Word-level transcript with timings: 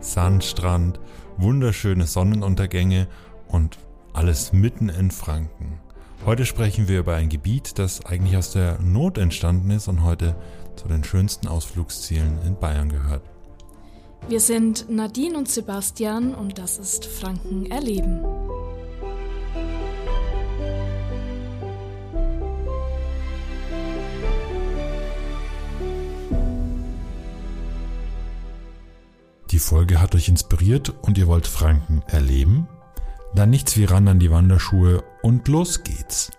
Sandstrand, 0.00 1.00
wunderschöne 1.36 2.06
Sonnenuntergänge 2.06 3.08
und 3.48 3.78
alles 4.12 4.52
mitten 4.52 4.88
in 4.88 5.10
Franken. 5.10 5.80
Heute 6.26 6.46
sprechen 6.46 6.88
wir 6.88 6.98
über 7.00 7.14
ein 7.14 7.28
Gebiet, 7.28 7.78
das 7.78 8.04
eigentlich 8.04 8.36
aus 8.36 8.52
der 8.52 8.78
Not 8.80 9.18
entstanden 9.18 9.70
ist 9.70 9.88
und 9.88 10.02
heute 10.02 10.36
zu 10.76 10.88
den 10.88 11.04
schönsten 11.04 11.48
Ausflugszielen 11.48 12.38
in 12.44 12.56
Bayern 12.56 12.88
gehört. 12.88 13.22
Wir 14.28 14.40
sind 14.40 14.90
Nadine 14.90 15.38
und 15.38 15.48
Sebastian 15.48 16.34
und 16.34 16.58
das 16.58 16.78
ist 16.78 17.06
Franken 17.06 17.70
erleben. 17.70 18.20
Die 29.58 29.64
Folge 29.64 30.00
hat 30.00 30.14
euch 30.14 30.28
inspiriert 30.28 30.90
und 31.02 31.18
ihr 31.18 31.26
wollt 31.26 31.48
Franken 31.48 32.02
erleben? 32.06 32.68
Dann 33.34 33.50
nichts 33.50 33.76
wie 33.76 33.86
ran 33.86 34.06
an 34.06 34.20
die 34.20 34.30
Wanderschuhe 34.30 35.02
und 35.20 35.48
los 35.48 35.82
geht's. 35.82 36.30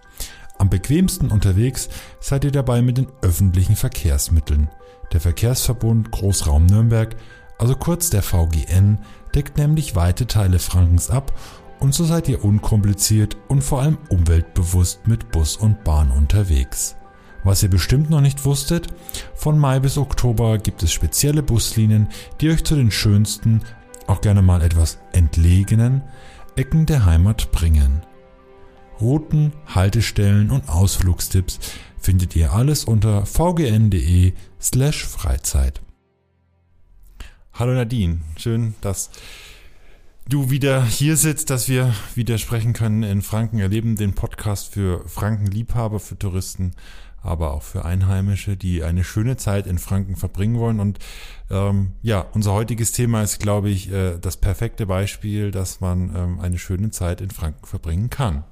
Am 0.58 0.70
bequemsten 0.70 1.30
unterwegs 1.30 1.90
seid 2.22 2.46
ihr 2.46 2.52
dabei 2.52 2.82
mit 2.82 2.98
den 2.98 3.08
öffentlichen 3.22 3.76
Verkehrsmitteln. 3.76 4.70
Der 5.12 5.20
Verkehrsverbund 5.20 6.12
Großraum 6.12 6.66
Nürnberg, 6.66 7.18
also 7.58 7.76
kurz 7.76 8.10
der 8.10 8.24
VGN, 8.24 9.00
deckt 9.36 9.58
nämlich 9.58 9.98
weite 9.98 10.26
Teile 10.26 10.58
Frankens 10.58 11.10
ab 11.10 11.38
und 11.82 11.94
so 11.94 12.06
seid 12.06 12.30
ihr 12.30 12.46
unkompliziert 12.46 13.36
und 13.50 13.66
vor 13.66 13.82
allem 13.82 13.98
umweltbewusst 14.08 15.08
mit 15.08 15.30
Bus 15.30 15.58
und 15.58 15.84
Bahn 15.84 16.10
unterwegs. 16.12 16.96
Was 17.44 17.64
ihr 17.64 17.70
bestimmt 17.70 18.10
noch 18.10 18.22
nicht 18.22 18.44
wusstet, 18.46 18.88
von 19.34 19.58
Mai 19.58 19.80
bis 19.80 19.98
Oktober 19.98 20.58
gibt 20.58 20.84
es 20.84 20.92
spezielle 20.92 21.42
Buslinien, 21.42 22.08
die 22.42 22.50
euch 22.50 22.64
zu 22.64 22.76
den 22.76 22.92
schönsten, 22.92 23.62
auch 24.08 24.22
gerne 24.22 24.42
mal 24.42 24.62
etwas 24.62 25.00
entlegenen 25.14 26.02
Ecken 26.56 26.86
der 26.86 27.06
Heimat 27.06 27.52
bringen. 27.52 28.02
Routen, 29.00 29.54
Haltestellen 29.68 30.52
und 30.52 30.68
Ausflugstipps 30.68 31.60
findet 31.98 32.36
ihr 32.36 32.52
alles 32.52 32.84
unter 32.84 33.26
vgn.de 33.26 34.34
slash 34.60 35.06
Freizeit. 35.06 35.82
Hallo 37.54 37.74
Nadine, 37.74 38.20
schön, 38.38 38.76
dass 38.82 39.10
du 40.28 40.50
wieder 40.50 40.84
hier 40.84 41.16
sitzt, 41.16 41.50
dass 41.50 41.70
wir 41.70 41.94
wieder 42.16 42.38
sprechen 42.38 42.74
können 42.74 43.04
in 43.04 43.22
Franken 43.22 43.60
erleben, 43.60 43.96
den 43.96 44.14
Podcast 44.14 44.74
für 44.74 45.08
Frankenliebhaber, 45.08 46.00
für 46.00 46.18
Touristen 46.18 46.74
aber 47.22 47.54
auch 47.54 47.64
für 47.64 47.86
Einheimische, 47.86 48.58
die 48.58 48.84
eine 48.84 49.04
schöne 49.04 49.38
Zeit 49.38 49.68
in 49.68 49.78
Franken 49.78 50.16
verbringen 50.16 50.58
wollen. 50.58 50.80
Und 50.80 51.00
ähm, 51.50 51.92
ja, 52.02 52.26
unser 52.34 52.54
heutiges 52.54 52.92
Thema 52.92 53.24
ist, 53.24 53.40
glaube 53.40 53.70
ich, 53.70 53.92
äh, 53.92 54.18
das 54.20 54.38
perfekte 54.38 54.86
Beispiel, 54.86 55.52
dass 55.52 55.82
man 55.82 56.16
ähm, 56.16 56.40
eine 56.40 56.60
schöne 56.60 56.92
Zeit 56.92 57.22
in 57.22 57.32
Franken 57.32 57.66
verbringen 57.66 58.10
kann. 58.10 58.44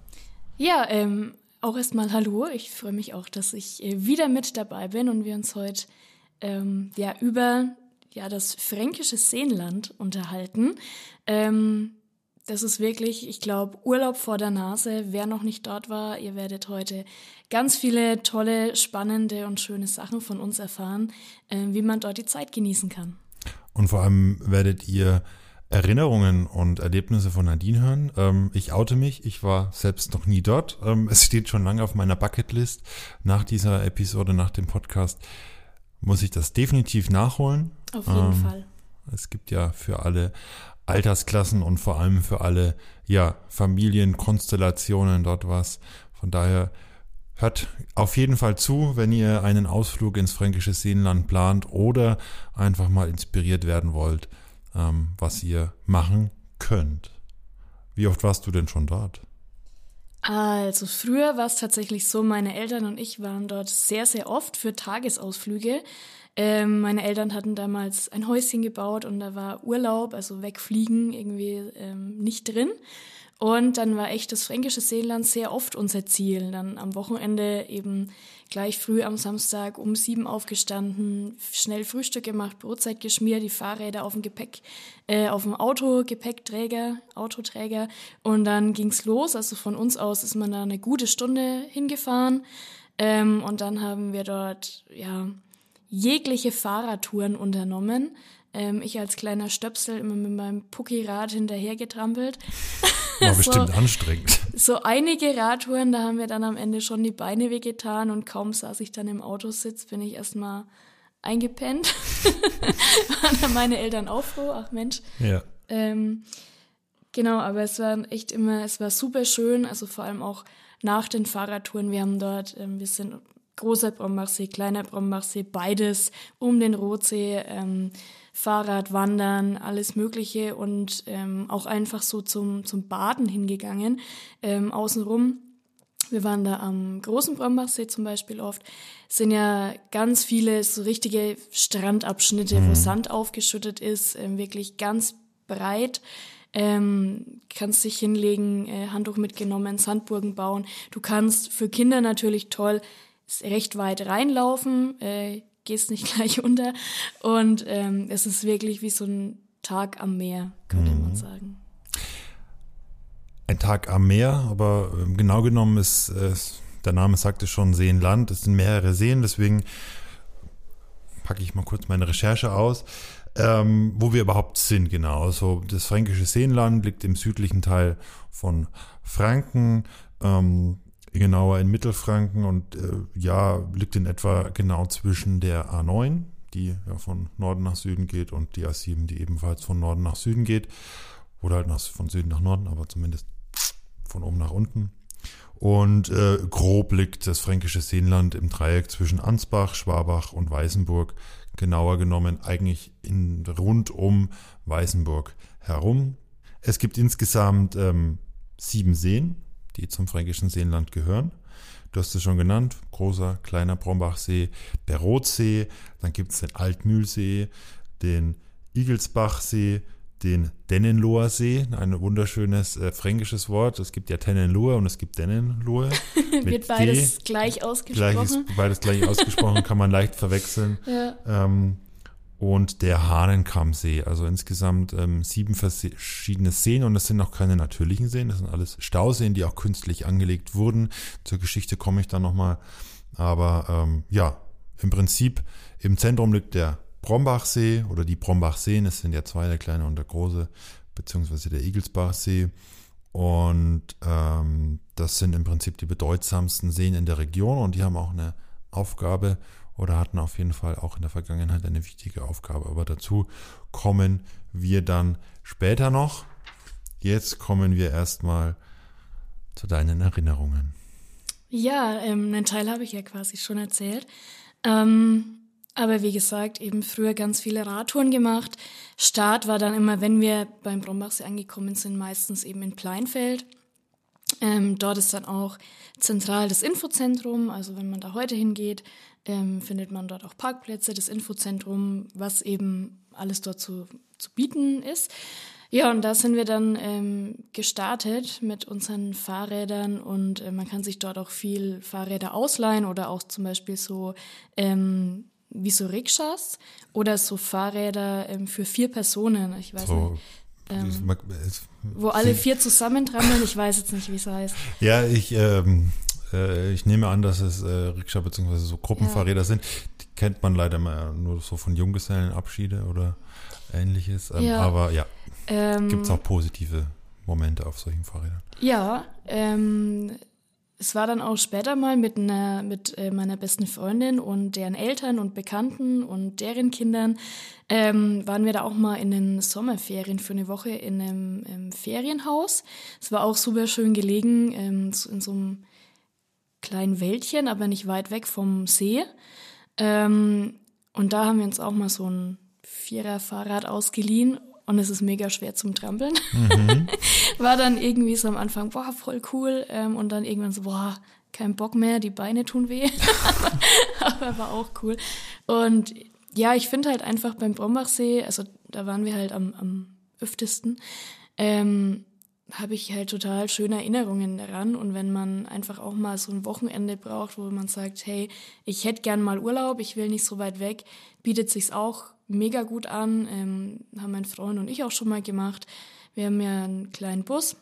Ja, 0.58 0.86
ähm, 0.90 1.36
auch 1.62 1.78
erstmal 1.78 2.12
Hallo. 2.12 2.48
Ich 2.54 2.72
freue 2.72 2.94
mich 2.94 3.14
auch, 3.14 3.30
dass 3.30 3.54
ich 3.54 3.84
äh, 3.84 4.06
wieder 4.06 4.28
mit 4.30 4.58
dabei 4.58 4.88
bin 4.88 5.10
und 5.10 5.24
wir 5.26 5.36
uns 5.36 5.56
heute 5.56 5.88
ähm, 6.42 6.92
ja 6.96 7.14
über 7.20 7.70
ja 8.12 8.30
das 8.30 8.56
fränkische 8.56 9.18
Seenland 9.18 9.94
unterhalten. 9.98 10.76
Ähm, 11.26 11.97
das 12.48 12.64
ist 12.64 12.80
wirklich, 12.80 13.28
ich 13.28 13.42
glaube, 13.42 13.78
Urlaub 13.84 14.16
vor 14.16 14.38
der 14.38 14.52
Nase. 14.52 15.08
Wer 15.10 15.28
noch 15.28 15.44
nicht 15.44 15.68
dort 15.68 15.90
war, 15.90 16.18
ihr 16.18 16.34
werdet 16.36 16.70
heute 16.70 17.04
ganz 17.50 17.76
viele 17.76 18.24
tolle, 18.24 18.76
spannende 18.76 19.46
und 19.48 19.60
schöne 19.60 19.86
Sachen 19.88 20.22
von 20.22 20.40
uns 20.40 20.58
erfahren, 20.58 21.12
äh, 21.50 21.58
wie 21.70 21.82
man 21.82 22.00
dort 22.00 22.18
die 22.18 22.26
Zeit 22.26 22.54
genießen 22.54 22.88
kann. 22.88 23.18
Und 23.74 23.90
vor 23.90 24.02
allem 24.02 24.40
werdet 24.42 24.88
ihr 24.88 25.24
Erinnerungen 25.70 26.48
und 26.48 26.80
Erlebnisse 26.80 27.32
von 27.32 27.46
Nadine 27.46 27.82
hören. 27.82 28.12
Ähm, 28.16 28.50
ich 28.54 28.72
oute 28.72 28.96
mich, 28.96 29.26
ich 29.26 29.44
war 29.44 29.74
selbst 29.74 30.14
noch 30.14 30.26
nie 30.26 30.42
dort. 30.42 30.78
Ähm, 30.82 31.10
es 31.12 31.26
steht 31.26 31.50
schon 31.50 31.66
lange 31.66 31.84
auf 31.84 31.96
meiner 31.96 32.16
Bucketlist. 32.16 32.82
Nach 33.24 33.44
dieser 33.44 33.84
Episode, 33.84 34.34
nach 34.34 34.52
dem 34.52 34.68
Podcast, 34.68 35.20
muss 36.00 36.22
ich 36.22 36.32
das 36.32 36.54
definitiv 36.54 37.10
nachholen. 37.10 37.72
Auf 37.94 38.08
jeden 38.08 38.32
ähm, 38.32 38.34
Fall. 38.34 38.66
Es 39.12 39.30
gibt 39.30 39.52
ja 39.52 39.72
für 39.72 40.00
alle 40.00 40.32
Altersklassen 40.88 41.62
und 41.62 41.78
vor 41.78 42.00
allem 42.00 42.24
für 42.24 42.42
alle 42.42 42.76
ja, 43.06 43.36
Familienkonstellationen 43.50 45.24
dort 45.24 45.48
was. 45.48 45.80
Von 46.14 46.32
daher 46.32 46.72
hört 47.36 47.68
auf 47.94 48.18
jeden 48.18 48.38
Fall 48.38 48.58
zu, 48.58 48.94
wenn 48.96 49.12
ihr 49.12 49.44
einen 49.44 49.68
Ausflug 49.68 50.18
ins 50.18 50.32
fränkische 50.32 50.74
Seenland 50.74 51.28
plant 51.28 51.70
oder 51.70 52.18
einfach 52.54 52.90
mal 52.90 53.10
inspiriert 53.10 53.68
werden 53.68 53.94
wollt, 53.94 54.30
ähm, 54.74 55.10
was 55.18 55.44
ihr 55.44 55.74
machen 55.86 56.32
könnt. 56.58 57.12
Wie 57.94 58.08
oft 58.08 58.24
warst 58.24 58.48
du 58.48 58.52
denn 58.52 58.68
schon 58.68 58.88
dort? 58.88 59.22
Also 60.22 60.86
früher 60.86 61.38
war 61.38 61.46
es 61.46 61.56
tatsächlich 61.56 62.08
so, 62.08 62.22
meine 62.24 62.56
Eltern 62.56 62.86
und 62.86 63.00
ich 63.00 63.22
waren 63.22 63.48
dort 63.48 63.70
sehr, 63.70 64.06
sehr 64.06 64.30
oft 64.30 64.58
für 64.58 64.76
Tagesausflüge. 64.76 65.82
Ähm, 66.36 66.82
meine 66.82 67.04
Eltern 67.04 67.34
hatten 67.34 67.56
damals 67.56 68.10
ein 68.10 68.28
Häuschen 68.28 68.62
gebaut 68.62 69.06
und 69.06 69.20
da 69.20 69.36
war 69.36 69.64
Urlaub, 69.64 70.14
also 70.14 70.42
wegfliegen 70.42 71.14
irgendwie 71.14 71.64
ähm, 71.76 72.18
nicht 72.18 72.54
drin. 72.54 72.70
Und 73.40 73.78
dann 73.78 73.96
war 73.96 74.10
echt 74.10 74.32
das 74.32 74.46
fränkische 74.46 74.82
Seenland 74.82 75.26
sehr 75.26 75.52
oft 75.52 75.76
unser 75.76 76.06
Ziel. 76.06 76.52
Dann 76.52 76.80
am 76.80 76.96
Wochenende 76.96 77.68
eben 77.70 78.10
gleich 78.50 78.80
früh 78.80 79.04
am 79.04 79.18
Samstag 79.18 79.78
um 79.78 79.96
sieben 79.96 80.26
aufgestanden, 80.26 81.38
schnell 81.52 81.84
Frühstück 81.84 82.24
gemacht, 82.24 82.58
Brotzeit 82.58 83.00
geschmiert, 83.00 83.44
die 83.44 83.50
Fahrräder 83.50 84.06
auf 84.06 84.14
dem 84.14 84.24
Gepäck, 84.24 84.62
äh, 85.06 85.28
auf 85.28 85.44
dem 85.44 85.54
Auto, 85.54 86.04
Gepäckträger, 86.04 86.98
Autoträger. 87.14 87.90
Und 88.24 88.46
dann 88.46 88.74
ging's 88.74 89.06
los. 89.06 89.36
Also 89.36 89.56
von 89.56 89.76
uns 89.76 89.98
aus 89.98 90.24
ist 90.24 90.36
man 90.36 90.52
da 90.52 90.64
eine 90.64 90.80
gute 90.80 91.06
Stunde 91.06 91.66
hingefahren. 91.70 92.44
Ähm, 92.98 93.44
und 93.44 93.62
dann 93.62 93.82
haben 93.82 94.14
wir 94.14 94.24
dort, 94.24 94.84
ja, 94.90 95.30
jegliche 95.90 96.52
Fahrradtouren 96.52 97.36
unternommen. 97.36 98.16
Ähm, 98.58 98.82
ich 98.82 99.00
als 99.00 99.16
kleiner 99.16 99.50
Stöpsel 99.50 100.00
immer 100.00 100.16
mit 100.16 100.32
meinem 100.32 100.64
Pucki-Rad 100.72 101.32
hinterhergetrampelt. 101.32 102.40
War 103.20 103.34
so, 103.36 103.38
bestimmt 103.38 103.78
anstrengend. 103.78 104.40
So 104.56 104.82
einige 104.82 105.38
Radtouren, 105.38 105.92
da 105.92 106.00
haben 106.00 106.18
wir 106.18 106.26
dann 106.26 106.44
am 106.44 106.58
Ende 106.58 106.82
schon 106.82 107.04
die 107.04 107.12
Beine 107.12 107.52
wehgetan 107.52 108.10
und 108.10 108.26
kaum 108.26 108.54
saß 108.54 108.80
ich 108.80 108.92
dann 108.92 109.08
im 109.08 109.22
Autositz, 109.22 109.86
bin 109.86 110.02
ich 110.02 110.16
erstmal 110.16 110.66
eingepennt. 111.22 111.94
Waren 113.22 113.38
dann 113.42 113.54
meine 113.54 113.78
Eltern 113.78 114.08
auch 114.08 114.24
froh, 114.24 114.50
ach 114.52 114.72
Mensch. 114.72 115.02
Ja. 115.20 115.44
Ähm, 115.70 116.24
genau, 117.12 117.38
aber 117.38 117.62
es 117.62 117.78
war 117.78 118.12
echt 118.12 118.32
immer, 118.32 118.64
es 118.64 118.80
war 118.80 118.90
super 118.90 119.24
schön, 119.24 119.68
also 119.68 119.86
vor 119.86 120.04
allem 120.04 120.24
auch 120.24 120.46
nach 120.82 121.08
den 121.08 121.28
Fahrradtouren. 121.28 121.92
Wir 121.92 122.02
haben 122.02 122.18
dort, 122.18 122.56
ähm, 122.58 122.80
wir 122.80 122.88
sind 122.88 123.20
großer 123.56 123.92
Brombachsee, 123.92 124.48
kleiner 124.48 124.84
Brombachsee, 124.84 125.44
beides 125.44 126.12
um 126.40 126.60
den 126.60 126.74
Rotsee, 126.74 127.44
ähm, 127.46 127.92
Fahrrad, 128.40 128.94
Wandern, 128.94 129.58
alles 129.58 129.96
Mögliche 129.96 130.56
und 130.56 131.04
ähm, 131.08 131.50
auch 131.50 131.66
einfach 131.66 132.04
so 132.04 132.22
zum, 132.22 132.66
zum 132.66 132.88
Baden 132.88 133.28
hingegangen, 133.28 134.00
ähm, 134.44 134.72
außenrum. 134.72 135.40
Wir 136.12 136.24
waren 136.24 136.44
da 136.44 136.60
am 136.60 137.02
großen 137.02 137.36
Brombachsee 137.36 137.88
zum 137.88 138.04
Beispiel 138.04 138.40
oft. 138.40 138.62
sind 139.10 139.32
ja 139.32 139.74
ganz 139.90 140.24
viele 140.24 140.64
so 140.64 140.84
richtige 140.84 141.36
Strandabschnitte, 141.50 142.60
mhm. 142.62 142.70
wo 142.70 142.76
Sand 142.76 143.10
aufgeschüttet 143.10 143.80
ist, 143.80 144.16
ähm, 144.16 144.38
wirklich 144.38 144.78
ganz 144.78 145.16
breit. 145.48 146.00
Ähm, 146.54 147.42
kannst 147.50 147.84
dich 147.84 147.98
hinlegen, 147.98 148.68
äh, 148.68 148.90
Handtuch 148.90 149.18
mitgenommen, 149.18 149.80
Sandburgen 149.80 150.36
bauen. 150.36 150.68
Du 150.92 151.02
kannst 151.02 151.52
für 151.52 151.70
Kinder 151.70 152.02
natürlich 152.02 152.50
toll 152.50 152.82
recht 153.42 153.78
weit 153.78 154.06
reinlaufen, 154.06 155.02
äh, 155.02 155.42
gehst 155.68 155.92
nicht 155.92 156.12
gleich 156.16 156.44
unter. 156.44 156.74
Und 157.22 157.64
ähm, 157.68 158.08
es 158.10 158.26
ist 158.26 158.44
wirklich 158.44 158.82
wie 158.82 158.90
so 158.90 159.06
ein 159.06 159.38
Tag 159.62 160.02
am 160.02 160.18
Meer, 160.18 160.52
könnte 160.68 160.92
mhm. 160.92 161.02
man 161.04 161.16
sagen. 161.16 161.58
Ein 163.46 163.60
Tag 163.60 163.90
am 163.90 164.08
Meer, 164.08 164.32
aber 164.50 164.92
äh, 164.98 165.14
genau 165.14 165.44
genommen 165.44 165.78
ist, 165.78 166.10
äh, 166.10 166.34
der 166.86 166.94
Name 166.94 167.18
sagte 167.18 167.46
schon 167.46 167.74
Seenland, 167.74 168.32
es 168.32 168.42
sind 168.42 168.56
mehrere 168.56 168.94
Seen, 168.94 169.22
deswegen 169.22 169.64
packe 171.24 171.44
ich 171.44 171.54
mal 171.54 171.64
kurz 171.64 171.88
meine 171.88 172.08
Recherche 172.08 172.52
aus. 172.52 172.86
Ähm, 173.36 173.94
wo 173.98 174.14
wir 174.14 174.22
überhaupt 174.22 174.58
sind, 174.58 174.90
genau. 174.90 175.26
Also 175.26 175.62
das 175.68 175.86
fränkische 175.86 176.26
Seenland 176.26 176.84
liegt 176.84 177.04
im 177.04 177.16
südlichen 177.16 177.62
Teil 177.62 177.98
von 178.32 178.68
Franken. 179.04 179.84
Ähm, 180.24 180.80
genauer 181.14 181.60
in 181.60 181.68
Mittelfranken 181.68 182.46
und 182.46 182.76
äh, 182.76 183.02
ja, 183.16 183.64
liegt 183.74 183.96
in 183.96 184.06
etwa 184.06 184.50
genau 184.50 184.86
zwischen 184.86 185.40
der 185.40 185.72
A9, 185.72 186.24
die 186.54 186.76
ja 186.88 186.98
von 186.98 187.30
Norden 187.38 187.64
nach 187.64 187.76
Süden 187.76 188.08
geht, 188.08 188.32
und 188.32 188.56
die 188.56 188.66
A7, 188.68 189.06
die 189.06 189.22
ebenfalls 189.22 189.64
von 189.64 189.80
Norden 189.80 190.04
nach 190.04 190.16
Süden 190.16 190.44
geht. 190.44 190.68
Oder 191.42 191.58
halt 191.58 191.68
nach, 191.68 191.80
von 191.80 192.10
Süden 192.10 192.30
nach 192.30 192.40
Norden, 192.40 192.68
aber 192.68 192.90
zumindest 192.90 193.28
von 194.08 194.24
oben 194.24 194.38
nach 194.38 194.52
unten. 194.52 194.92
Und 195.56 196.10
äh, 196.10 196.38
grob 196.50 196.92
liegt 196.92 197.26
das 197.26 197.40
fränkische 197.40 197.82
Seenland 197.82 198.36
im 198.36 198.50
Dreieck 198.50 198.92
zwischen 198.92 199.20
Ansbach, 199.20 199.74
Schwabach 199.74 200.32
und 200.32 200.52
Weißenburg. 200.52 201.16
Genauer 201.56 201.98
genommen 201.98 202.40
eigentlich 202.42 202.92
in, 203.02 203.44
rund 203.58 203.90
um 203.90 204.30
Weißenburg 204.66 205.36
herum. 205.60 206.16
Es 206.62 206.78
gibt 206.78 206.98
insgesamt 206.98 207.76
ähm, 207.76 208.20
sieben 208.60 208.94
Seen, 208.94 209.36
die 209.78 209.88
zum 209.88 210.08
fränkischen 210.08 210.50
Seenland 210.50 210.92
gehören. 210.92 211.32
Du 211.92 212.00
hast 212.00 212.14
es 212.16 212.22
schon 212.22 212.38
genannt, 212.38 212.76
großer, 212.92 213.40
kleiner 213.44 213.76
Brombachsee, 213.76 214.50
der 214.88 214.98
Rotsee, 214.98 215.68
dann 216.02 216.14
gibt 216.14 216.32
es 216.32 216.42
den 216.42 216.54
Altmühlsee, 216.56 217.48
den 218.02 218.36
Igelsbachsee, 218.74 219.82
den 220.24 220.52
Dennenloher 220.70 221.30
See, 221.30 221.66
ein 221.72 222.00
wunderschönes 222.00 222.76
äh, 222.78 222.92
fränkisches 222.92 223.50
Wort. 223.50 223.80
Es 223.80 223.92
gibt 223.92 224.10
ja 224.10 224.18
Tennenlohe 224.18 224.76
und 224.76 224.86
es 224.86 224.98
gibt 224.98 225.18
Dennenlohe. 225.18 225.90
Wird 226.44 226.68
beides 226.68 227.20
D. 227.20 227.24
gleich 227.26 227.64
ausgesprochen. 227.64 228.14
Gleich 228.14 228.24
ist 228.24 228.56
beides 228.58 228.80
gleich 228.80 229.08
ausgesprochen, 229.08 229.64
kann 229.64 229.78
man 229.78 229.92
leicht 229.92 230.16
verwechseln. 230.16 230.78
Ja. 230.88 231.18
Ähm, 231.28 231.78
und 232.40 232.82
der 232.82 233.08
Hahnenkammsee. 233.08 234.04
Also 234.04 234.26
insgesamt 234.26 234.94
ähm, 234.94 235.24
sieben 235.24 235.56
verschiedene 235.56 236.52
Seen 236.52 236.84
und 236.84 236.94
das 236.94 237.08
sind 237.08 237.18
noch 237.18 237.32
keine 237.32 237.56
natürlichen 237.56 238.10
Seen, 238.10 238.30
das 238.30 238.38
sind 238.38 238.50
alles 238.50 238.78
Stauseen, 238.80 239.34
die 239.34 239.44
auch 239.44 239.56
künstlich 239.56 240.06
angelegt 240.06 240.56
wurden. 240.56 240.90
Zur 241.24 241.40
Geschichte 241.40 241.78
komme 241.78 242.02
ich 242.02 242.08
dann 242.08 242.22
nochmal. 242.22 242.60
Aber 243.16 243.66
ähm, 243.70 244.04
ja, 244.10 244.38
im 244.80 244.90
Prinzip 244.90 245.44
im 245.80 245.98
Zentrum 245.98 246.34
liegt 246.34 246.54
der 246.54 246.78
Brombachsee 247.02 247.86
oder 247.90 248.06
die 248.06 248.16
Brombachseen, 248.16 248.86
es 248.86 249.00
sind 249.00 249.14
ja 249.14 249.24
zwei, 249.24 249.48
der 249.48 249.58
kleine 249.58 249.86
und 249.86 249.96
der 249.96 250.06
große, 250.06 250.50
beziehungsweise 250.94 251.50
der 251.50 251.62
Igelsbachsee. 251.62 252.50
Und 253.12 253.96
ähm, 254.06 254.80
das 254.96 255.18
sind 255.18 255.34
im 255.34 255.44
Prinzip 255.44 255.78
die 255.78 255.86
bedeutsamsten 255.86 256.72
Seen 256.72 256.94
in 256.94 257.06
der 257.06 257.18
Region 257.18 257.58
und 257.58 257.74
die 257.74 257.84
haben 257.84 257.98
auch 257.98 258.12
eine 258.12 258.36
Aufgabe 258.70 259.38
oder 259.78 259.98
hatten 259.98 260.20
auf 260.20 260.38
jeden 260.38 260.54
Fall 260.54 260.76
auch 260.76 260.96
in 260.96 261.02
der 261.02 261.12
Vergangenheit 261.12 261.66
eine 261.66 261.86
wichtige 261.86 262.24
Aufgabe. 262.24 262.68
Aber 262.68 262.84
dazu 262.84 263.28
kommen 263.72 264.24
wir 264.54 264.82
dann 264.82 265.18
später 265.44 265.90
noch. 265.92 266.26
Jetzt 267.00 267.40
kommen 267.40 267.76
wir 267.76 267.92
erstmal 267.92 268.56
zu 269.56 269.68
deinen 269.68 270.02
Erinnerungen. 270.02 270.74
Ja, 271.50 272.00
ähm, 272.02 272.28
einen 272.28 272.46
Teil 272.46 272.70
habe 272.70 272.84
ich 272.84 272.92
ja 272.92 273.02
quasi 273.02 273.38
schon 273.38 273.58
erzählt. 273.58 274.08
Ähm, 274.64 275.38
aber 275.76 276.02
wie 276.02 276.12
gesagt, 276.12 276.60
eben 276.60 276.82
früher 276.82 277.14
ganz 277.14 277.40
viele 277.40 277.66
Radtouren 277.66 278.10
gemacht. 278.10 278.58
Start 278.98 279.48
war 279.48 279.60
dann 279.60 279.76
immer, 279.76 280.02
wenn 280.02 280.20
wir 280.20 280.48
beim 280.64 280.82
Brombachsee 280.82 281.24
angekommen 281.24 281.76
sind, 281.76 281.98
meistens 281.98 282.44
eben 282.44 282.64
in 282.64 282.76
Pleinfeld. 282.76 283.46
Ähm, 284.42 284.78
dort 284.78 284.98
ist 284.98 285.14
dann 285.14 285.26
auch 285.26 285.58
zentral 286.00 286.48
das 286.48 286.64
Infozentrum. 286.64 287.50
Also 287.50 287.76
wenn 287.76 287.90
man 287.90 288.00
da 288.00 288.14
heute 288.14 288.36
hingeht, 288.36 288.84
ähm, 289.26 289.62
findet 289.62 289.92
man 289.92 290.08
dort 290.08 290.24
auch 290.24 290.36
Parkplätze, 290.38 290.94
das 290.94 291.10
Infozentrum, 291.10 292.08
was 292.14 292.42
eben 292.42 293.04
alles 293.14 293.42
dort 293.42 293.60
zu, 293.60 293.88
zu 294.18 294.32
bieten 294.32 294.84
ist. 294.84 295.12
Ja, 295.70 295.92
und 295.92 296.02
da 296.02 296.16
sind 296.16 296.36
wir 296.36 296.46
dann 296.46 296.78
ähm, 296.80 297.36
gestartet 297.52 298.42
mit 298.42 298.66
unseren 298.66 299.14
Fahrrädern 299.14 300.00
und 300.00 300.42
äh, 300.42 300.52
man 300.52 300.68
kann 300.68 300.84
sich 300.84 300.98
dort 300.98 301.18
auch 301.18 301.30
viel 301.30 301.82
Fahrräder 301.82 302.34
ausleihen 302.34 302.86
oder 302.86 303.10
auch 303.10 303.22
zum 303.24 303.44
Beispiel 303.44 303.76
so 303.76 304.14
ähm, 304.56 305.26
wie 305.50 305.72
so 305.72 305.88
Rikschas 305.88 306.58
oder 306.94 307.18
so 307.18 307.36
Fahrräder 307.36 308.30
ähm, 308.30 308.48
für 308.48 308.64
vier 308.64 308.90
Personen. 308.90 309.58
Ich 309.60 309.74
weiß 309.74 309.88
so, 309.88 310.12
nicht. 310.12 310.22
Ähm, 310.70 311.18
wo 311.96 312.10
alle 312.10 312.36
vier 312.36 312.60
zusammentrammeln, 312.60 313.44
ich 313.44 313.56
weiß 313.56 313.78
jetzt 313.78 313.94
nicht, 313.94 314.12
wie 314.12 314.16
es 314.16 314.28
heißt. 314.28 314.56
Ja, 314.80 315.04
ich 315.06 315.32
ähm, 315.32 315.92
äh, 316.34 316.72
ich 316.72 316.86
nehme 316.86 317.08
an, 317.08 317.22
dass 317.22 317.40
es 317.40 317.62
äh, 317.62 317.68
Rikscha 317.68 318.20
bzw. 318.20 318.58
so 318.58 318.78
Gruppenfahrräder 318.78 319.42
ja. 319.42 319.46
sind. 319.46 319.64
Die 320.02 320.08
kennt 320.16 320.44
man 320.44 320.56
leider 320.56 320.80
mal 320.80 321.14
nur 321.14 321.42
so 321.42 321.58
von 321.58 321.76
Junggesellenabschiede 321.76 322.84
oder 322.84 323.16
ähnliches. 323.74 324.32
Ähm, 324.32 324.44
ja. 324.44 324.60
Aber 324.60 324.92
ja, 324.92 325.06
ähm, 325.48 325.90
gibt 325.90 326.04
es 326.04 326.10
auch 326.10 326.22
positive 326.22 326.86
Momente 327.26 327.66
auf 327.66 327.80
solchen 327.80 328.04
Fahrrädern. 328.04 328.42
Ja, 328.60 329.06
ähm, 329.28 330.12
es 330.80 330.94
war 330.94 331.08
dann 331.08 331.22
auch 331.22 331.38
später 331.38 331.76
mal 331.76 331.98
mit, 331.98 332.18
einer, 332.18 332.62
mit 332.62 332.98
äh, 332.98 333.10
meiner 333.10 333.36
besten 333.36 333.66
Freundin 333.66 334.20
und 334.20 334.52
deren 334.56 334.76
Eltern 334.76 335.18
und 335.18 335.34
Bekannten 335.34 336.04
und 336.04 336.40
deren 336.40 336.70
Kindern 336.70 337.18
ähm, 337.68 338.28
waren 338.28 338.46
wir 338.46 338.54
da 338.54 338.62
auch 338.62 338.76
mal 338.76 338.96
in 338.96 339.10
den 339.10 339.42
Sommerferien 339.42 340.20
für 340.20 340.34
eine 340.34 340.48
Woche 340.48 340.70
in 340.70 341.02
einem, 341.02 341.44
einem 341.48 341.72
Ferienhaus. 341.72 342.64
Es 343.02 343.12
war 343.12 343.24
auch 343.24 343.36
super 343.36 343.66
schön 343.66 343.96
gelegen 343.96 344.52
ähm, 344.54 344.92
in 345.12 345.22
so 345.22 345.32
einem 345.32 345.64
kleinen 346.62 347.00
Wäldchen, 347.00 347.48
aber 347.48 347.68
nicht 347.68 347.88
weit 347.88 348.12
weg 348.12 348.28
vom 348.28 348.68
See. 348.68 349.04
Ähm, 349.78 350.60
und 350.94 351.12
da 351.12 351.26
haben 351.26 351.40
wir 351.40 351.46
uns 351.46 351.60
auch 351.60 351.72
mal 351.72 351.90
so 351.90 352.08
ein 352.08 352.38
Vierer-Fahrrad 352.62 353.66
ausgeliehen 353.66 354.40
und 354.68 354.80
es 354.80 354.90
ist 354.90 355.02
mega 355.02 355.30
schwer 355.30 355.56
zum 355.56 355.74
Trampeln. 355.74 356.14
Mhm. 356.34 356.88
War 357.38 357.56
dann 357.56 357.78
irgendwie 357.78 358.18
so 358.18 358.28
am 358.28 358.36
Anfang, 358.36 358.70
boah, 358.70 358.92
voll 358.92 359.22
cool. 359.32 359.66
Ähm, 359.70 359.96
und 359.96 360.10
dann 360.10 360.26
irgendwann 360.26 360.52
so, 360.52 360.64
boah, 360.64 360.98
kein 361.32 361.56
Bock 361.56 361.74
mehr, 361.74 362.00
die 362.00 362.10
Beine 362.10 362.44
tun 362.44 362.68
weh. 362.68 362.86
aber 364.02 364.38
war 364.38 364.52
auch 364.52 364.72
cool. 364.84 364.98
Und 365.46 365.94
ja, 366.36 366.54
ich 366.54 366.68
finde 366.68 366.90
halt 366.90 367.02
einfach 367.02 367.36
beim 367.36 367.54
Brombachsee, 367.54 368.24
also 368.24 368.44
da 368.70 368.86
waren 368.86 369.06
wir 369.06 369.16
halt 369.16 369.32
am, 369.32 369.54
am 369.58 369.88
öftesten, 370.20 370.82
ähm, 371.38 372.04
habe 372.52 372.74
ich 372.74 372.92
halt 372.92 373.10
total 373.10 373.48
schöne 373.48 373.76
Erinnerungen 373.76 374.38
daran. 374.38 374.76
Und 374.76 374.94
wenn 374.94 375.14
man 375.14 375.46
einfach 375.46 375.80
auch 375.80 375.94
mal 375.94 376.18
so 376.18 376.34
ein 376.34 376.44
Wochenende 376.44 376.98
braucht, 376.98 377.38
wo 377.38 377.44
man 377.44 377.70
sagt, 377.70 378.06
hey, 378.06 378.28
ich 378.66 378.84
hätte 378.84 379.02
gern 379.02 379.22
mal 379.22 379.40
Urlaub, 379.40 379.80
ich 379.80 379.96
will 379.96 380.10
nicht 380.10 380.26
so 380.26 380.38
weit 380.38 380.60
weg, 380.60 380.84
bietet 381.24 381.50
sich's 381.50 381.72
auch 381.72 382.17
mega 382.28 382.64
gut 382.64 382.86
an. 382.86 383.28
Ähm, 383.32 383.80
haben 384.02 384.12
mein 384.12 384.26
Freund 384.26 384.60
und 384.60 384.70
ich 384.70 384.84
auch 384.84 384.92
schon 384.92 385.10
mal 385.10 385.22
gemacht. 385.22 385.68
Wir 386.14 386.26
haben 386.26 386.42
ja 386.42 386.64
einen 386.64 386.92
kleinen 386.92 387.24
Bus, 387.24 387.56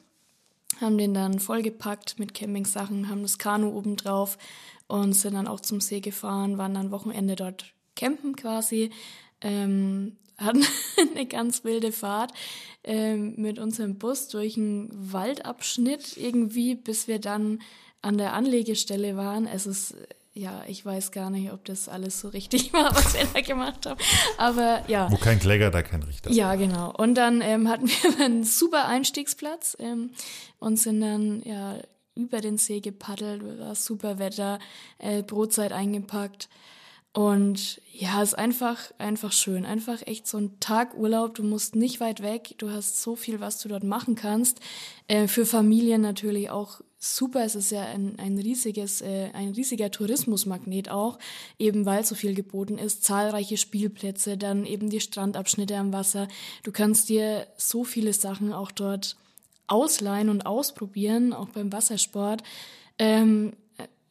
haben 0.79 0.97
den 0.97 1.13
dann 1.13 1.39
vollgepackt 1.39 2.19
mit 2.19 2.33
Campingsachen, 2.33 3.09
haben 3.09 3.21
das 3.21 3.37
Kanu 3.37 3.69
oben 3.75 3.95
drauf 3.97 4.37
und 4.87 5.13
sind 5.13 5.33
dann 5.33 5.47
auch 5.47 5.59
zum 5.59 5.81
See 5.81 5.99
gefahren, 5.99 6.57
waren 6.57 6.73
dann 6.73 6.91
Wochenende 6.91 7.35
dort 7.35 7.73
campen 7.95 8.35
quasi. 8.35 8.91
Ähm, 9.41 10.17
hatten 10.37 10.65
eine 11.15 11.25
ganz 11.25 11.63
wilde 11.63 11.93
Fahrt 11.93 12.33
ähm, 12.83 13.35
mit 13.37 13.57
unserem 13.57 13.97
Bus 13.97 14.27
durch 14.27 14.57
einen 14.57 14.89
Waldabschnitt 14.91 16.17
irgendwie, 16.17 16.75
bis 16.75 17.07
wir 17.07 17.19
dann 17.19 17.61
an 18.01 18.17
der 18.17 18.33
Anlegestelle 18.33 19.15
waren. 19.15 19.47
Es 19.47 19.65
ist, 19.65 19.95
ja, 20.37 20.63
ich 20.67 20.85
weiß 20.85 21.11
gar 21.11 21.29
nicht, 21.29 21.53
ob 21.53 21.63
das 21.63 21.87
alles 21.87 22.19
so 22.19 22.27
richtig 22.27 22.73
war, 22.73 22.93
was 22.93 23.13
wir 23.13 23.25
da 23.33 23.41
gemacht 23.41 23.85
haben. 23.85 23.99
Aber 24.37 24.83
ja. 24.87 25.09
Wo 25.09 25.15
kein 25.15 25.39
Kläger, 25.39 25.71
da 25.71 25.81
kein 25.81 26.03
Richter. 26.03 26.29
Ja, 26.31 26.55
genau. 26.55 26.91
Und 26.91 27.15
dann 27.15 27.41
ähm, 27.41 27.69
hatten 27.69 27.87
wir 28.17 28.23
einen 28.23 28.43
super 28.43 28.85
Einstiegsplatz 28.87 29.77
ähm, 29.79 30.11
und 30.59 30.77
sind 30.77 31.01
dann, 31.01 31.41
ja, 31.43 31.77
über 32.15 32.41
den 32.41 32.57
See 32.57 32.79
gepaddelt, 32.79 33.59
war 33.59 33.75
super 33.75 34.19
Wetter, 34.19 34.59
äh, 34.99 35.23
Brotzeit 35.23 35.71
eingepackt. 35.71 36.49
Und 37.15 37.81
ja, 37.93 38.21
ist 38.21 38.37
einfach, 38.37 38.91
einfach 38.97 39.31
schön. 39.31 39.65
Einfach 39.65 40.05
echt 40.05 40.27
so 40.27 40.37
ein 40.37 40.59
Tag 40.59 40.97
Urlaub. 40.97 41.35
Du 41.35 41.43
musst 41.43 41.73
nicht 41.73 42.01
weit 42.01 42.21
weg. 42.21 42.55
Du 42.57 42.69
hast 42.69 43.01
so 43.01 43.15
viel, 43.15 43.39
was 43.39 43.61
du 43.61 43.69
dort 43.69 43.85
machen 43.85 44.15
kannst. 44.15 44.59
Äh, 45.07 45.29
für 45.29 45.45
Familien 45.45 46.01
natürlich 46.01 46.49
auch 46.49 46.81
super. 46.99 47.45
Es 47.45 47.55
ist 47.55 47.71
ja 47.71 47.85
ein, 47.85 48.19
ein 48.19 48.37
riesiges, 48.37 48.99
äh, 48.99 49.29
ein 49.31 49.51
riesiger 49.51 49.91
Tourismusmagnet 49.91 50.89
auch, 50.89 51.17
eben 51.57 51.85
weil 51.85 52.03
so 52.03 52.15
viel 52.15 52.33
geboten 52.33 52.77
ist. 52.77 53.05
Zahlreiche 53.05 53.55
Spielplätze, 53.55 54.37
dann 54.37 54.65
eben 54.65 54.89
die 54.89 54.99
Strandabschnitte 54.99 55.77
am 55.77 55.93
Wasser. 55.93 56.27
Du 56.63 56.73
kannst 56.73 57.07
dir 57.07 57.47
so 57.55 57.85
viele 57.85 58.11
Sachen 58.11 58.51
auch 58.51 58.71
dort 58.71 59.15
ausleihen 59.67 60.27
und 60.27 60.45
ausprobieren, 60.45 61.31
auch 61.31 61.47
beim 61.47 61.71
Wassersport. 61.71 62.43
Ähm, 62.99 63.53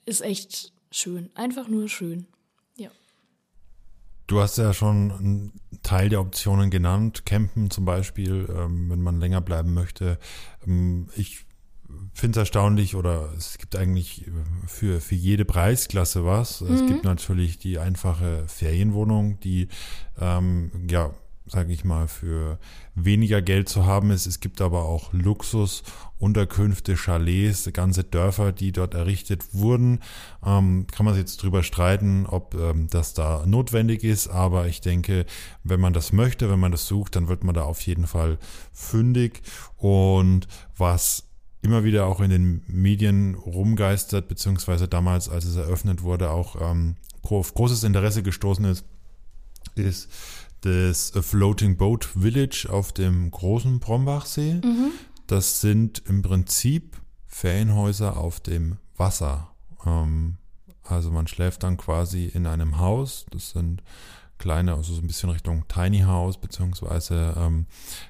ist 0.06 0.22
echt 0.22 0.72
schön. 0.90 1.28
Einfach 1.34 1.68
nur 1.68 1.90
schön. 1.90 2.26
Du 4.26 4.40
hast 4.40 4.56
ja 4.56 4.72
schon 4.72 5.12
einen 5.12 5.52
Teil 5.82 6.08
der 6.08 6.20
Optionen 6.20 6.70
genannt, 6.70 7.26
Campen 7.26 7.70
zum 7.70 7.84
Beispiel, 7.84 8.48
ähm, 8.48 8.90
wenn 8.90 9.02
man 9.02 9.20
länger 9.20 9.40
bleiben 9.40 9.74
möchte. 9.74 10.18
Ähm, 10.66 11.08
ich 11.14 11.44
finde 12.14 12.38
es 12.38 12.42
erstaunlich 12.42 12.96
oder 12.96 13.32
es 13.36 13.58
gibt 13.58 13.76
eigentlich 13.76 14.30
für, 14.66 15.00
für 15.00 15.14
jede 15.14 15.44
Preisklasse 15.44 16.24
was. 16.24 16.60
Mhm. 16.60 16.74
Es 16.74 16.86
gibt 16.86 17.04
natürlich 17.04 17.58
die 17.58 17.78
einfache 17.78 18.44
Ferienwohnung, 18.48 19.40
die 19.40 19.68
ähm, 20.18 20.70
ja 20.88 21.14
sage 21.46 21.72
ich 21.72 21.84
mal, 21.84 22.08
für 22.08 22.58
weniger 22.94 23.42
Geld 23.42 23.68
zu 23.68 23.84
haben 23.84 24.10
ist. 24.10 24.26
Es 24.26 24.40
gibt 24.40 24.60
aber 24.60 24.84
auch 24.84 25.12
Luxusunterkünfte, 25.12 26.96
Chalets, 26.96 27.68
ganze 27.72 28.02
Dörfer, 28.02 28.52
die 28.52 28.72
dort 28.72 28.94
errichtet 28.94 29.52
wurden. 29.52 30.00
Ähm, 30.44 30.86
kann 30.90 31.04
man 31.04 31.16
jetzt 31.16 31.42
drüber 31.42 31.62
streiten, 31.62 32.26
ob 32.26 32.54
ähm, 32.54 32.88
das 32.88 33.12
da 33.12 33.44
notwendig 33.46 34.04
ist, 34.04 34.28
aber 34.28 34.68
ich 34.68 34.80
denke, 34.80 35.26
wenn 35.64 35.80
man 35.80 35.92
das 35.92 36.12
möchte, 36.12 36.50
wenn 36.50 36.60
man 36.60 36.72
das 36.72 36.86
sucht, 36.86 37.16
dann 37.16 37.28
wird 37.28 37.44
man 37.44 37.54
da 37.54 37.62
auf 37.64 37.80
jeden 37.82 38.06
Fall 38.06 38.38
fündig. 38.72 39.42
Und 39.76 40.48
was 40.76 41.24
immer 41.60 41.84
wieder 41.84 42.06
auch 42.06 42.20
in 42.20 42.30
den 42.30 42.62
Medien 42.68 43.34
rumgeistert, 43.34 44.28
beziehungsweise 44.28 44.88
damals, 44.88 45.28
als 45.28 45.44
es 45.44 45.56
eröffnet 45.56 46.02
wurde, 46.02 46.30
auch 46.30 46.56
ähm, 46.60 46.96
auf 47.22 47.54
großes 47.54 47.84
Interesse 47.84 48.22
gestoßen 48.22 48.64
ist, 48.66 48.84
ist 49.74 50.08
das 50.64 51.12
Floating 51.20 51.76
Boat 51.76 52.04
Village 52.04 52.66
auf 52.70 52.92
dem 52.92 53.30
großen 53.30 53.80
Brombachsee. 53.80 54.54
Mhm. 54.54 54.92
Das 55.26 55.60
sind 55.60 56.02
im 56.06 56.22
Prinzip 56.22 56.96
Ferienhäuser 57.26 58.16
auf 58.16 58.40
dem 58.40 58.78
Wasser. 58.96 59.50
Ähm, 59.84 60.36
also 60.82 61.10
man 61.10 61.26
schläft 61.26 61.62
dann 61.62 61.76
quasi 61.76 62.26
in 62.26 62.46
einem 62.46 62.78
Haus. 62.78 63.26
Das 63.30 63.50
sind 63.50 63.82
kleine, 64.38 64.74
also 64.74 64.94
so 64.94 65.00
ein 65.00 65.06
bisschen 65.06 65.30
Richtung 65.30 65.68
Tiny 65.68 66.00
House, 66.00 66.38
beziehungsweise 66.38 67.34
ähm, 67.36 67.66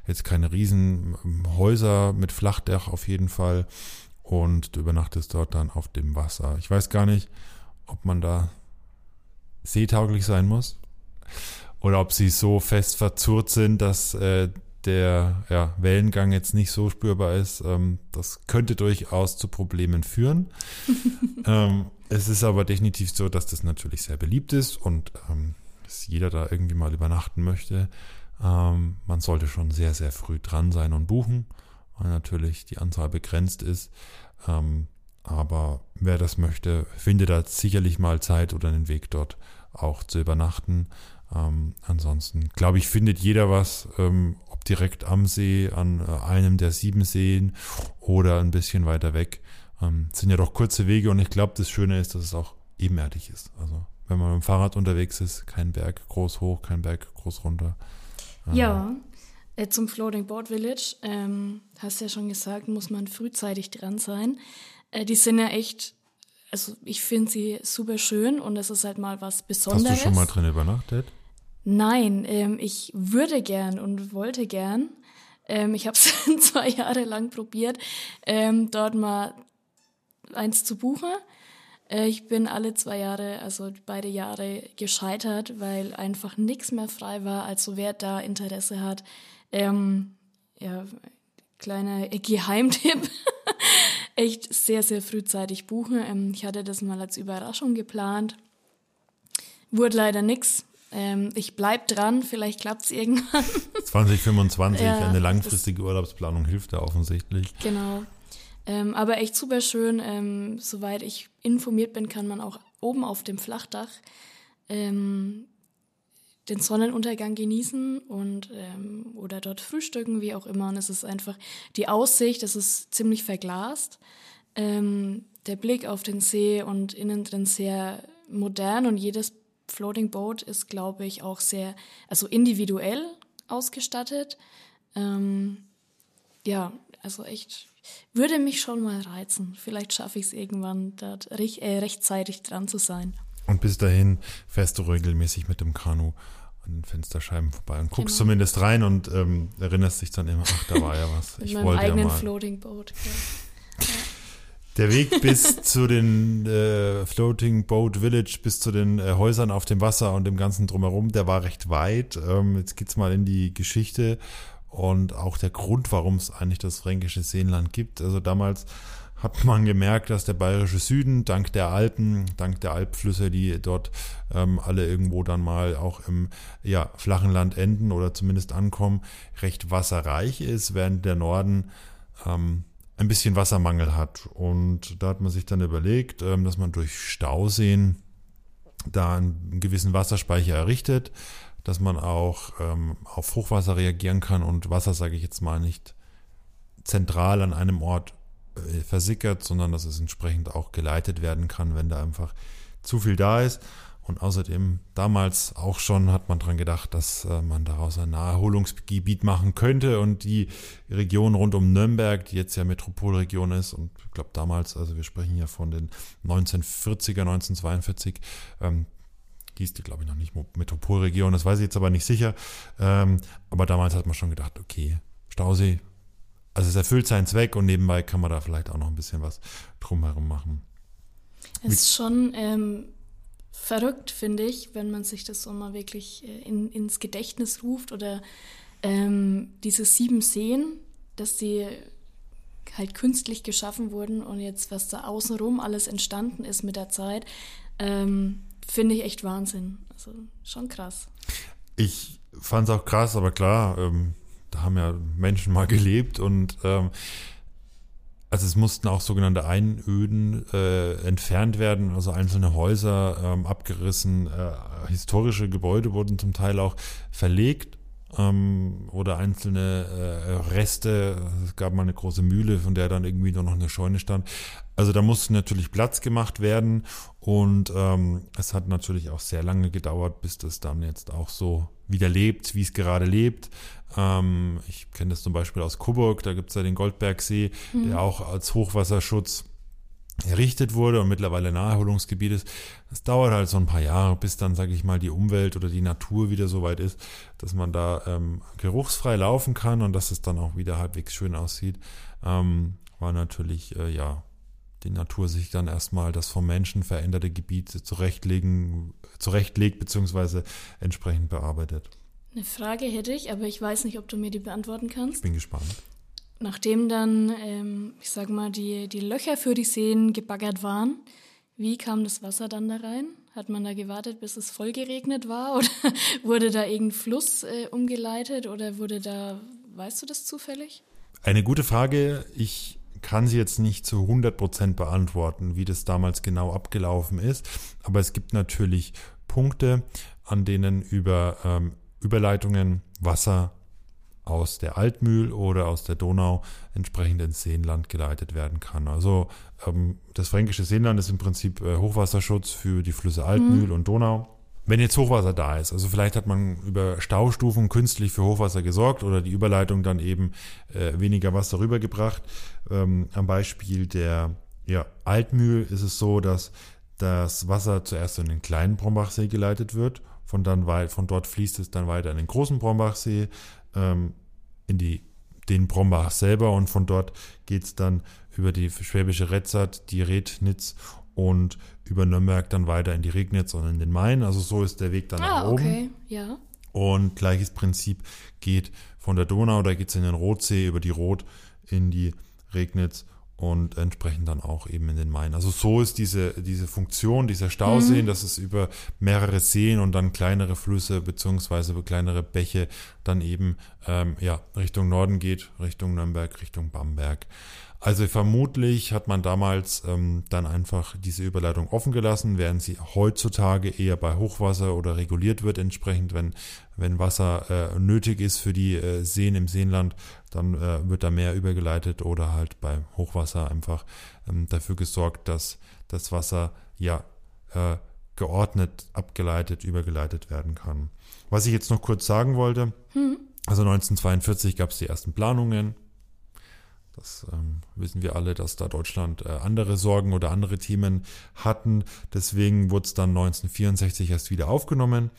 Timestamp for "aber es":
337.83-338.13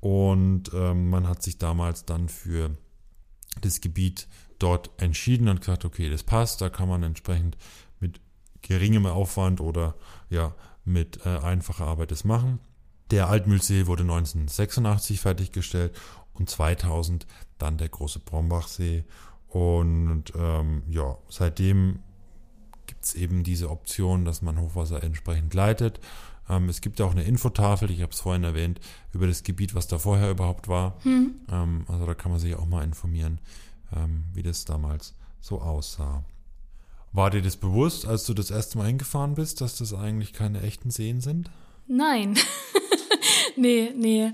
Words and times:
und 0.00 0.70
ähm, 0.74 1.10
man 1.10 1.28
hat 1.28 1.42
sich 1.42 1.58
damals 1.58 2.04
dann 2.04 2.28
für 2.28 2.76
das 3.60 3.80
Gebiet 3.80 4.28
dort 4.58 4.90
entschieden 5.00 5.48
und 5.48 5.60
gesagt, 5.60 5.84
okay, 5.84 6.10
das 6.10 6.22
passt, 6.22 6.60
da 6.60 6.68
kann 6.68 6.88
man 6.88 7.02
entsprechend 7.02 7.56
mit 8.00 8.20
geringem 8.62 9.06
Aufwand 9.06 9.60
oder 9.60 9.94
ja 10.30 10.54
mit 10.84 11.24
äh, 11.24 11.38
einfacher 11.38 11.86
Arbeit 11.86 12.10
das 12.10 12.24
machen. 12.24 12.60
Der 13.10 13.28
Altmühlsee 13.28 13.86
wurde 13.86 14.02
1986 14.02 15.20
fertiggestellt 15.20 15.94
und 16.32 16.50
2000 16.50 17.26
dann 17.58 17.78
der 17.78 17.88
große 17.88 18.20
Brombachsee 18.20 19.04
und 19.54 20.32
ähm, 20.36 20.82
ja, 20.90 21.16
seitdem 21.28 22.00
gibt 22.86 23.04
es 23.04 23.14
eben 23.14 23.44
diese 23.44 23.70
Option, 23.70 24.24
dass 24.24 24.42
man 24.42 24.60
Hochwasser 24.60 25.04
entsprechend 25.04 25.54
leitet. 25.54 26.00
Ähm, 26.50 26.68
es 26.68 26.80
gibt 26.80 27.00
auch 27.00 27.12
eine 27.12 27.22
Infotafel, 27.22 27.88
ich 27.92 28.02
habe 28.02 28.10
es 28.10 28.18
vorhin 28.18 28.42
erwähnt, 28.42 28.80
über 29.12 29.28
das 29.28 29.44
Gebiet, 29.44 29.76
was 29.76 29.86
da 29.86 29.98
vorher 29.98 30.28
überhaupt 30.28 30.66
war. 30.66 30.98
Hm. 31.04 31.36
Ähm, 31.52 31.84
also 31.86 32.04
da 32.04 32.14
kann 32.14 32.32
man 32.32 32.40
sich 32.40 32.56
auch 32.56 32.66
mal 32.66 32.82
informieren, 32.82 33.38
ähm, 33.94 34.24
wie 34.32 34.42
das 34.42 34.64
damals 34.64 35.14
so 35.40 35.60
aussah. 35.60 36.24
War 37.12 37.30
dir 37.30 37.40
das 37.40 37.56
bewusst, 37.56 38.08
als 38.08 38.24
du 38.24 38.34
das 38.34 38.50
erste 38.50 38.76
Mal 38.76 38.88
hingefahren 38.88 39.36
bist, 39.36 39.60
dass 39.60 39.78
das 39.78 39.94
eigentlich 39.94 40.32
keine 40.32 40.62
echten 40.62 40.90
Seen 40.90 41.20
sind? 41.20 41.48
Nein. 41.86 42.36
nee, 43.56 43.92
nee. 43.96 44.32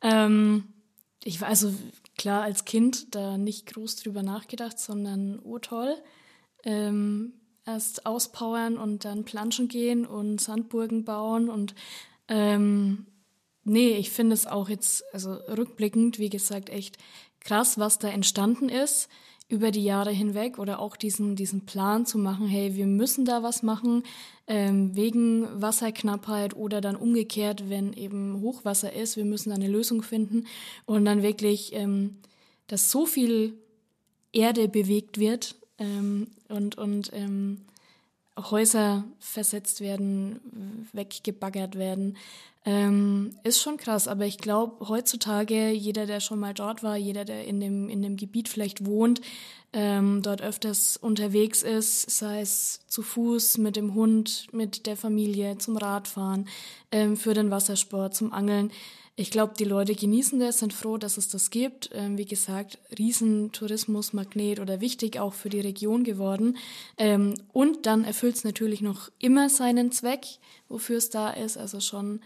Ähm, 0.00 0.64
ich 1.22 1.42
war 1.42 1.48
also 1.48 1.74
klar 2.22 2.42
als 2.42 2.64
Kind 2.64 3.16
da 3.16 3.36
nicht 3.36 3.66
groß 3.66 3.96
drüber 3.96 4.22
nachgedacht, 4.22 4.78
sondern 4.78 5.40
oh 5.42 5.58
toll. 5.58 5.96
Ähm, 6.62 7.32
erst 7.66 8.06
auspowern 8.06 8.78
und 8.78 9.04
dann 9.04 9.24
planschen 9.24 9.66
gehen 9.66 10.06
und 10.06 10.40
Sandburgen 10.40 11.04
bauen 11.04 11.50
und 11.50 11.74
ähm, 12.28 13.06
nee, 13.64 13.96
ich 13.96 14.10
finde 14.10 14.34
es 14.34 14.46
auch 14.46 14.68
jetzt, 14.68 15.02
also 15.12 15.32
rückblickend, 15.32 16.20
wie 16.20 16.30
gesagt, 16.30 16.70
echt 16.70 16.96
krass, 17.40 17.76
was 17.78 17.98
da 17.98 18.08
entstanden 18.08 18.68
ist 18.68 19.08
über 19.52 19.70
die 19.70 19.84
Jahre 19.84 20.10
hinweg 20.10 20.58
oder 20.58 20.80
auch 20.80 20.96
diesen, 20.96 21.36
diesen 21.36 21.66
Plan 21.66 22.06
zu 22.06 22.16
machen, 22.16 22.46
hey, 22.46 22.74
wir 22.74 22.86
müssen 22.86 23.26
da 23.26 23.42
was 23.42 23.62
machen, 23.62 24.02
ähm, 24.46 24.96
wegen 24.96 25.46
Wasserknappheit 25.60 26.56
oder 26.56 26.80
dann 26.80 26.96
umgekehrt, 26.96 27.68
wenn 27.68 27.92
eben 27.92 28.40
Hochwasser 28.40 28.94
ist, 28.94 29.18
wir 29.18 29.26
müssen 29.26 29.50
da 29.50 29.56
eine 29.56 29.68
Lösung 29.68 30.02
finden 30.02 30.46
und 30.86 31.04
dann 31.04 31.22
wirklich, 31.22 31.74
ähm, 31.74 32.16
dass 32.66 32.90
so 32.90 33.04
viel 33.04 33.52
Erde 34.32 34.68
bewegt 34.68 35.18
wird 35.18 35.56
ähm, 35.78 36.28
und, 36.48 36.78
und 36.78 37.10
ähm, 37.12 37.60
Häuser 38.36 39.04
versetzt 39.18 39.80
werden, 39.80 40.88
weggebaggert 40.92 41.76
werden, 41.76 42.16
ähm, 42.64 43.36
ist 43.42 43.60
schon 43.60 43.76
krass. 43.76 44.08
Aber 44.08 44.24
ich 44.24 44.38
glaube, 44.38 44.88
heutzutage, 44.88 45.70
jeder, 45.70 46.06
der 46.06 46.20
schon 46.20 46.38
mal 46.38 46.54
dort 46.54 46.82
war, 46.82 46.96
jeder, 46.96 47.24
der 47.24 47.44
in 47.44 47.60
dem, 47.60 47.88
in 47.88 48.02
dem 48.02 48.16
Gebiet 48.16 48.48
vielleicht 48.48 48.86
wohnt, 48.86 49.20
ähm, 49.72 50.22
dort 50.22 50.42
öfters 50.42 50.96
unterwegs 50.96 51.62
ist, 51.62 52.10
sei 52.10 52.40
es 52.40 52.80
zu 52.86 53.02
Fuß, 53.02 53.58
mit 53.58 53.76
dem 53.76 53.94
Hund, 53.94 54.48
mit 54.52 54.86
der 54.86 54.96
Familie, 54.96 55.58
zum 55.58 55.76
Radfahren, 55.76 56.46
ähm, 56.90 57.16
für 57.16 57.34
den 57.34 57.50
Wassersport, 57.50 58.14
zum 58.14 58.32
Angeln, 58.32 58.70
ich 59.14 59.30
glaube, 59.30 59.52
die 59.58 59.64
Leute 59.64 59.94
genießen 59.94 60.40
das, 60.40 60.58
sind 60.58 60.72
froh, 60.72 60.96
dass 60.96 61.18
es 61.18 61.28
das 61.28 61.50
gibt. 61.50 61.90
Ähm, 61.92 62.16
wie 62.16 62.24
gesagt, 62.24 62.78
Riesentourismusmagnet 62.98 64.58
oder 64.58 64.80
wichtig 64.80 65.18
auch 65.18 65.34
für 65.34 65.50
die 65.50 65.60
Region 65.60 66.02
geworden. 66.02 66.56
Ähm, 66.96 67.34
und 67.52 67.84
dann 67.84 68.04
erfüllt 68.04 68.36
es 68.36 68.44
natürlich 68.44 68.80
noch 68.80 69.10
immer 69.18 69.50
seinen 69.50 69.92
Zweck, 69.92 70.24
wofür 70.68 70.96
es 70.96 71.10
da 71.10 71.28
ist. 71.28 71.58
Also 71.58 71.80
schon 71.80 72.20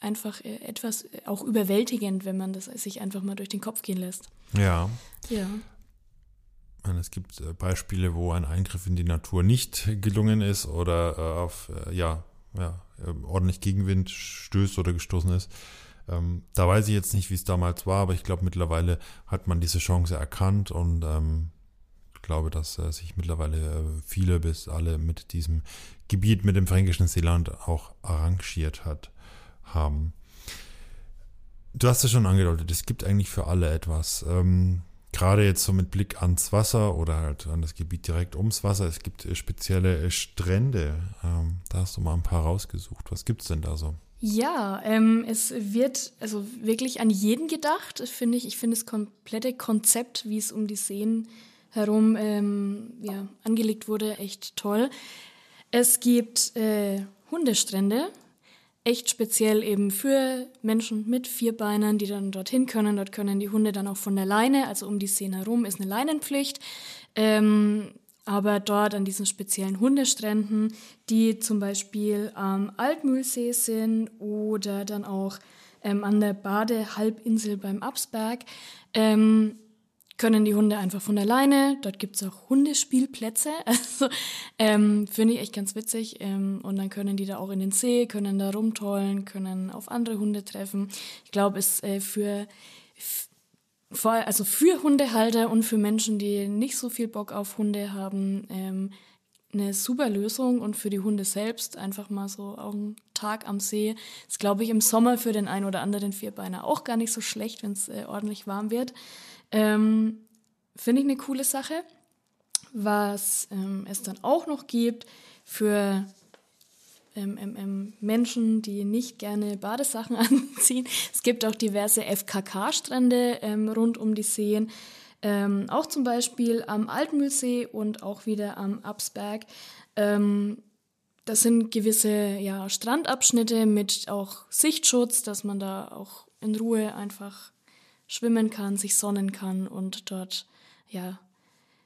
einfach 0.00 0.44
äh, 0.44 0.56
etwas 0.56 1.02
äh, 1.02 1.20
auch 1.24 1.42
überwältigend, 1.44 2.24
wenn 2.24 2.36
man 2.36 2.52
das 2.52 2.64
sich 2.64 3.00
einfach 3.00 3.22
mal 3.22 3.36
durch 3.36 3.48
den 3.48 3.60
Kopf 3.60 3.82
gehen 3.82 3.98
lässt. 3.98 4.28
Ja. 4.56 4.90
Ja. 5.28 5.46
Es 6.98 7.12
gibt 7.12 7.40
äh, 7.40 7.52
Beispiele, 7.52 8.14
wo 8.14 8.32
ein 8.32 8.44
Eingriff 8.44 8.88
in 8.88 8.96
die 8.96 9.04
Natur 9.04 9.44
nicht 9.44 9.88
gelungen 10.02 10.40
ist 10.40 10.66
oder 10.66 11.38
auf 11.38 11.70
ja, 11.92 12.24
ja, 12.58 12.82
ordentlich 13.22 13.60
Gegenwind 13.60 14.10
stößt 14.10 14.78
oder 14.78 14.92
gestoßen 14.92 15.32
ist. 15.32 15.48
Ähm, 16.08 16.42
da 16.54 16.68
weiß 16.68 16.88
ich 16.88 16.94
jetzt 16.94 17.14
nicht, 17.14 17.30
wie 17.30 17.34
es 17.34 17.44
damals 17.44 17.86
war, 17.86 18.02
aber 18.02 18.14
ich 18.14 18.22
glaube, 18.22 18.44
mittlerweile 18.44 18.98
hat 19.26 19.46
man 19.46 19.60
diese 19.60 19.78
Chance 19.78 20.16
erkannt 20.16 20.70
und 20.70 21.04
ähm, 21.04 21.50
glaube, 22.24 22.50
dass 22.50 22.78
äh, 22.78 22.90
sich 22.92 23.16
mittlerweile 23.16 23.56
äh, 23.56 23.82
viele 24.04 24.40
bis 24.40 24.68
alle 24.68 24.98
mit 24.98 25.32
diesem 25.32 25.62
Gebiet, 26.08 26.44
mit 26.44 26.56
dem 26.56 26.66
fränkischen 26.66 27.06
Seeland 27.06 27.50
auch 27.68 27.94
arrangiert 28.02 28.84
hat, 28.84 29.10
haben. 29.62 30.12
Du 31.74 31.88
hast 31.88 32.04
es 32.04 32.10
schon 32.10 32.26
angedeutet, 32.26 32.70
es 32.70 32.84
gibt 32.84 33.04
eigentlich 33.04 33.30
für 33.30 33.46
alle 33.46 33.72
etwas. 33.72 34.24
Ähm, 34.28 34.82
Gerade 35.12 35.44
jetzt 35.44 35.62
so 35.62 35.72
mit 35.72 35.92
Blick 35.92 36.22
ans 36.22 36.52
Wasser 36.52 36.96
oder 36.96 37.18
halt 37.18 37.46
an 37.46 37.62
das 37.62 37.74
Gebiet 37.74 38.08
direkt 38.08 38.34
ums 38.34 38.64
Wasser. 38.64 38.86
Es 38.86 38.98
gibt 38.98 39.24
äh, 39.24 39.34
spezielle 39.34 40.02
äh, 40.02 40.10
Strände. 40.10 41.00
Ähm, 41.22 41.58
da 41.68 41.78
hast 41.78 41.96
du 41.96 42.00
mal 42.00 42.14
ein 42.14 42.22
paar 42.22 42.42
rausgesucht. 42.42 43.12
Was 43.12 43.24
gibt 43.24 43.42
es 43.42 43.48
denn 43.48 43.60
da 43.60 43.76
so? 43.76 43.94
Ja, 44.26 44.80
ähm, 44.86 45.22
es 45.28 45.52
wird 45.54 46.14
also 46.18 46.46
wirklich 46.62 46.98
an 46.98 47.10
jeden 47.10 47.46
gedacht, 47.46 48.08
finde 48.08 48.38
ich. 48.38 48.46
Ich 48.46 48.56
finde 48.56 48.74
das 48.74 48.86
komplette 48.86 49.52
Konzept, 49.52 50.26
wie 50.26 50.38
es 50.38 50.50
um 50.50 50.66
die 50.66 50.76
Seen 50.76 51.28
herum 51.68 52.16
ähm, 52.18 52.94
ja, 53.02 53.28
angelegt 53.42 53.86
wurde, 53.86 54.16
echt 54.16 54.56
toll. 54.56 54.88
Es 55.70 56.00
gibt 56.00 56.56
äh, 56.56 57.02
Hundestrände, 57.30 58.06
echt 58.82 59.10
speziell 59.10 59.62
eben 59.62 59.90
für 59.90 60.46
Menschen 60.62 61.06
mit 61.06 61.26
Vierbeinern, 61.26 61.98
die 61.98 62.06
dann 62.06 62.30
dorthin 62.30 62.64
können. 62.64 62.96
Dort 62.96 63.12
können 63.12 63.40
die 63.40 63.50
Hunde 63.50 63.72
dann 63.72 63.86
auch 63.86 63.98
von 63.98 64.16
der 64.16 64.24
Leine, 64.24 64.68
also 64.68 64.86
um 64.86 64.98
die 64.98 65.06
Szene 65.06 65.36
herum 65.36 65.66
ist 65.66 65.78
eine 65.78 65.90
Leinenpflicht. 65.90 66.60
Ähm, 67.14 67.90
aber 68.24 68.60
dort 68.60 68.94
an 68.94 69.04
diesen 69.04 69.26
speziellen 69.26 69.80
Hundestränden, 69.80 70.74
die 71.10 71.38
zum 71.38 71.60
Beispiel 71.60 72.32
am 72.34 72.72
Altmühlsee 72.76 73.52
sind 73.52 74.10
oder 74.18 74.84
dann 74.84 75.04
auch 75.04 75.38
ähm, 75.82 76.04
an 76.04 76.20
der 76.20 76.32
Badehalbinsel 76.32 77.56
beim 77.56 77.82
Absberg, 77.82 78.40
ähm, 78.94 79.58
können 80.16 80.44
die 80.44 80.54
Hunde 80.54 80.78
einfach 80.78 81.02
von 81.02 81.16
der 81.16 81.26
Leine. 81.26 81.76
Dort 81.82 81.98
gibt 81.98 82.16
es 82.16 82.22
auch 82.22 82.48
Hundespielplätze. 82.48 83.50
Also 83.66 84.08
ähm, 84.58 85.06
finde 85.08 85.34
ich 85.34 85.40
echt 85.40 85.52
ganz 85.52 85.74
witzig. 85.74 86.16
Ähm, 86.20 86.60
und 86.62 86.76
dann 86.76 86.88
können 86.88 87.16
die 87.16 87.26
da 87.26 87.38
auch 87.38 87.50
in 87.50 87.58
den 87.58 87.72
See, 87.72 88.06
können 88.06 88.38
da 88.38 88.50
rumtollen, 88.50 89.24
können 89.24 89.70
auf 89.70 89.90
andere 89.90 90.18
Hunde 90.18 90.44
treffen. 90.44 90.88
Ich 91.24 91.32
glaube, 91.32 91.58
es 91.58 91.82
äh, 91.82 92.00
für 92.00 92.46
vor, 93.94 94.12
also 94.12 94.44
für 94.44 94.82
Hundehalter 94.82 95.50
und 95.50 95.62
für 95.62 95.78
Menschen, 95.78 96.18
die 96.18 96.48
nicht 96.48 96.76
so 96.76 96.90
viel 96.90 97.08
Bock 97.08 97.32
auf 97.32 97.58
Hunde 97.58 97.92
haben, 97.92 98.46
ähm, 98.50 98.90
eine 99.52 99.72
super 99.72 100.10
Lösung 100.10 100.60
und 100.60 100.76
für 100.76 100.90
die 100.90 101.00
Hunde 101.00 101.24
selbst 101.24 101.76
einfach 101.76 102.10
mal 102.10 102.28
so 102.28 102.58
auch 102.58 102.74
ein 102.74 102.96
Tag 103.14 103.48
am 103.48 103.60
See. 103.60 103.94
Ist, 104.28 104.40
glaube 104.40 104.64
ich, 104.64 104.70
im 104.70 104.80
Sommer 104.80 105.16
für 105.16 105.32
den 105.32 105.48
einen 105.48 105.64
oder 105.64 105.80
anderen 105.80 106.12
Vierbeiner 106.12 106.64
auch 106.64 106.84
gar 106.84 106.96
nicht 106.96 107.12
so 107.12 107.20
schlecht, 107.20 107.62
wenn 107.62 107.72
es 107.72 107.88
äh, 107.88 108.04
ordentlich 108.06 108.46
warm 108.46 108.70
wird. 108.70 108.92
Ähm, 109.52 110.18
Finde 110.76 111.02
ich 111.02 111.06
eine 111.06 111.16
coole 111.16 111.44
Sache. 111.44 111.74
Was 112.72 113.46
ähm, 113.52 113.86
es 113.88 114.02
dann 114.02 114.18
auch 114.22 114.48
noch 114.48 114.66
gibt 114.66 115.06
für 115.44 116.04
ähm, 117.16 117.38
ähm, 117.40 117.56
ähm 117.58 117.92
Menschen, 118.00 118.62
die 118.62 118.84
nicht 118.84 119.18
gerne 119.18 119.56
Badesachen 119.56 120.16
anziehen. 120.56 120.86
Es 121.12 121.22
gibt 121.22 121.44
auch 121.44 121.54
diverse 121.54 122.02
FKK-Strände 122.02 123.38
ähm, 123.42 123.68
rund 123.68 123.98
um 123.98 124.14
die 124.14 124.22
Seen. 124.22 124.70
Ähm, 125.22 125.66
auch 125.70 125.86
zum 125.86 126.04
Beispiel 126.04 126.64
am 126.66 126.88
Altmühlsee 126.88 127.66
und 127.66 128.02
auch 128.02 128.26
wieder 128.26 128.58
am 128.58 128.80
Absberg. 128.80 129.46
das 129.96 131.40
sind 131.40 131.70
gewisse 131.70 132.36
ja, 132.40 132.68
Strandabschnitte 132.68 133.64
mit 133.64 134.08
auch 134.08 134.44
Sichtschutz, 134.50 135.22
dass 135.22 135.44
man 135.44 135.60
da 135.60 135.88
auch 135.88 136.26
in 136.40 136.56
Ruhe 136.56 136.94
einfach 136.94 137.52
schwimmen 138.06 138.50
kann, 138.50 138.76
sich 138.76 138.96
sonnen 138.96 139.32
kann 139.32 139.66
und 139.66 140.10
dort 140.10 140.46
ja 140.88 141.18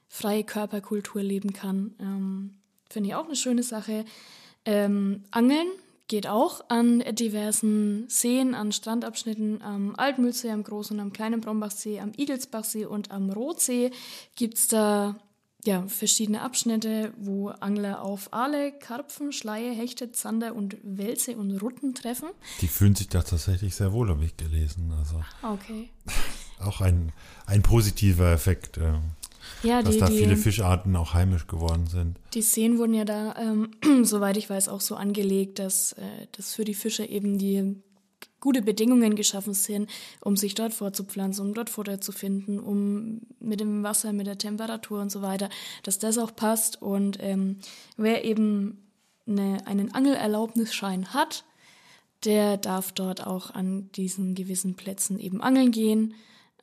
freie 0.09 0.45
Körperkultur 0.45 1.23
leben 1.23 1.53
kann. 1.53 1.95
Ähm, 2.01 2.55
Finde 2.91 3.11
ich 3.11 3.15
auch 3.15 3.27
eine 3.27 3.37
schöne 3.37 3.63
Sache. 3.63 4.05
Ähm, 4.69 5.25
Angeln 5.31 5.69
geht 6.09 6.27
auch 6.27 6.61
an 6.69 7.03
diversen 7.13 8.07
Seen, 8.11 8.55
an 8.55 8.71
Strandabschnitten 8.71 9.63
am 9.63 9.97
Altmühlsee, 9.97 10.51
am 10.51 10.63
Großen 10.63 10.95
und 10.95 11.01
am 11.01 11.13
Kleinen 11.15 11.41
Brombachsee, 11.41 12.01
am 12.01 12.13
Igelsbachsee 12.15 12.85
und 12.85 13.11
am 13.11 13.31
Rotsee 13.31 13.93
gibt 14.37 14.59
es 14.59 14.69
da 14.69 15.17
ja, 15.65 15.87
verschiedene 15.89 16.43
Abschnitte, 16.43 17.15
wo 17.17 17.49
Angler 17.49 18.03
auf 18.03 18.31
Aale, 18.35 18.73
Karpfen, 18.73 19.33
Schleie, 19.33 19.73
Hechte, 19.73 20.13
Zander 20.13 20.55
und 20.55 20.77
Wälse 20.83 21.39
und 21.39 21.57
Rutten 21.63 21.95
treffen. 21.95 22.29
Die 22.61 22.69
fühlen 22.69 22.95
sich 22.95 23.09
da 23.09 23.23
tatsächlich 23.23 23.75
sehr 23.75 23.95
wohl, 23.95 24.11
habe 24.11 24.23
ich 24.23 24.37
gelesen. 24.37 24.93
Also 24.99 25.23
ah, 25.41 25.55
okay. 25.55 25.89
Auch 26.61 26.83
ein, 26.83 27.13
ein 27.47 27.63
positiver 27.63 28.33
Effekt, 28.33 28.77
äh, 28.77 28.99
ja, 29.63 29.83
dass 29.83 29.95
die, 29.95 30.01
da 30.01 30.07
viele 30.07 30.35
die, 30.35 30.41
Fischarten 30.41 30.95
auch 30.97 31.15
heimisch 31.15 31.47
geworden 31.47 31.87
sind. 31.87 32.19
Die 32.35 32.43
Seen 32.43 32.79
wurden 32.79 32.95
ja 32.95 33.05
da, 33.05 33.35
ähm, 33.37 33.71
soweit 34.05 34.37
ich 34.37 34.49
weiß, 34.49 34.69
auch 34.69 34.81
so 34.81 34.97
angelegt, 34.97 35.59
dass, 35.59 35.93
äh, 35.93 36.27
dass 36.33 36.55
für 36.55 36.65
die 36.65 36.75
Fische 36.75 37.05
eben 37.05 37.39
die 37.39 37.77
gute 38.41 38.63
Bedingungen 38.63 39.17
geschaffen 39.17 39.55
sind, 39.55 39.91
um 40.21 40.37
sich 40.37 40.55
dort 40.55 40.73
vorzupflanzen, 40.73 41.47
um 41.47 41.55
dort 41.55 41.71
Futter 41.71 42.01
zu 42.01 42.13
finden, 42.13 42.61
um 42.61 43.23
mit 43.41 43.61
dem 43.61 43.83
Wasser, 43.83 44.13
mit 44.13 44.27
der 44.27 44.39
Temperatur 44.39 45.01
und 45.01 45.11
so 45.11 45.23
weiter, 45.23 45.49
dass 45.83 45.99
das 45.99 46.19
auch 46.19 46.35
passt. 46.35 46.81
Und 46.81 47.19
ähm, 47.21 47.57
wer 47.97 48.25
eben 48.25 48.87
eine, 49.27 49.67
einen 49.67 49.93
Angelerlaubnisschein 49.93 51.13
hat, 51.13 51.45
der 52.25 52.57
darf 52.57 52.93
dort 52.93 53.27
auch 53.27 53.51
an 53.51 53.91
diesen 53.93 54.35
gewissen 54.35 54.75
Plätzen 54.75 55.19
eben 55.19 55.41
angeln 55.41 55.71
gehen. 55.71 56.15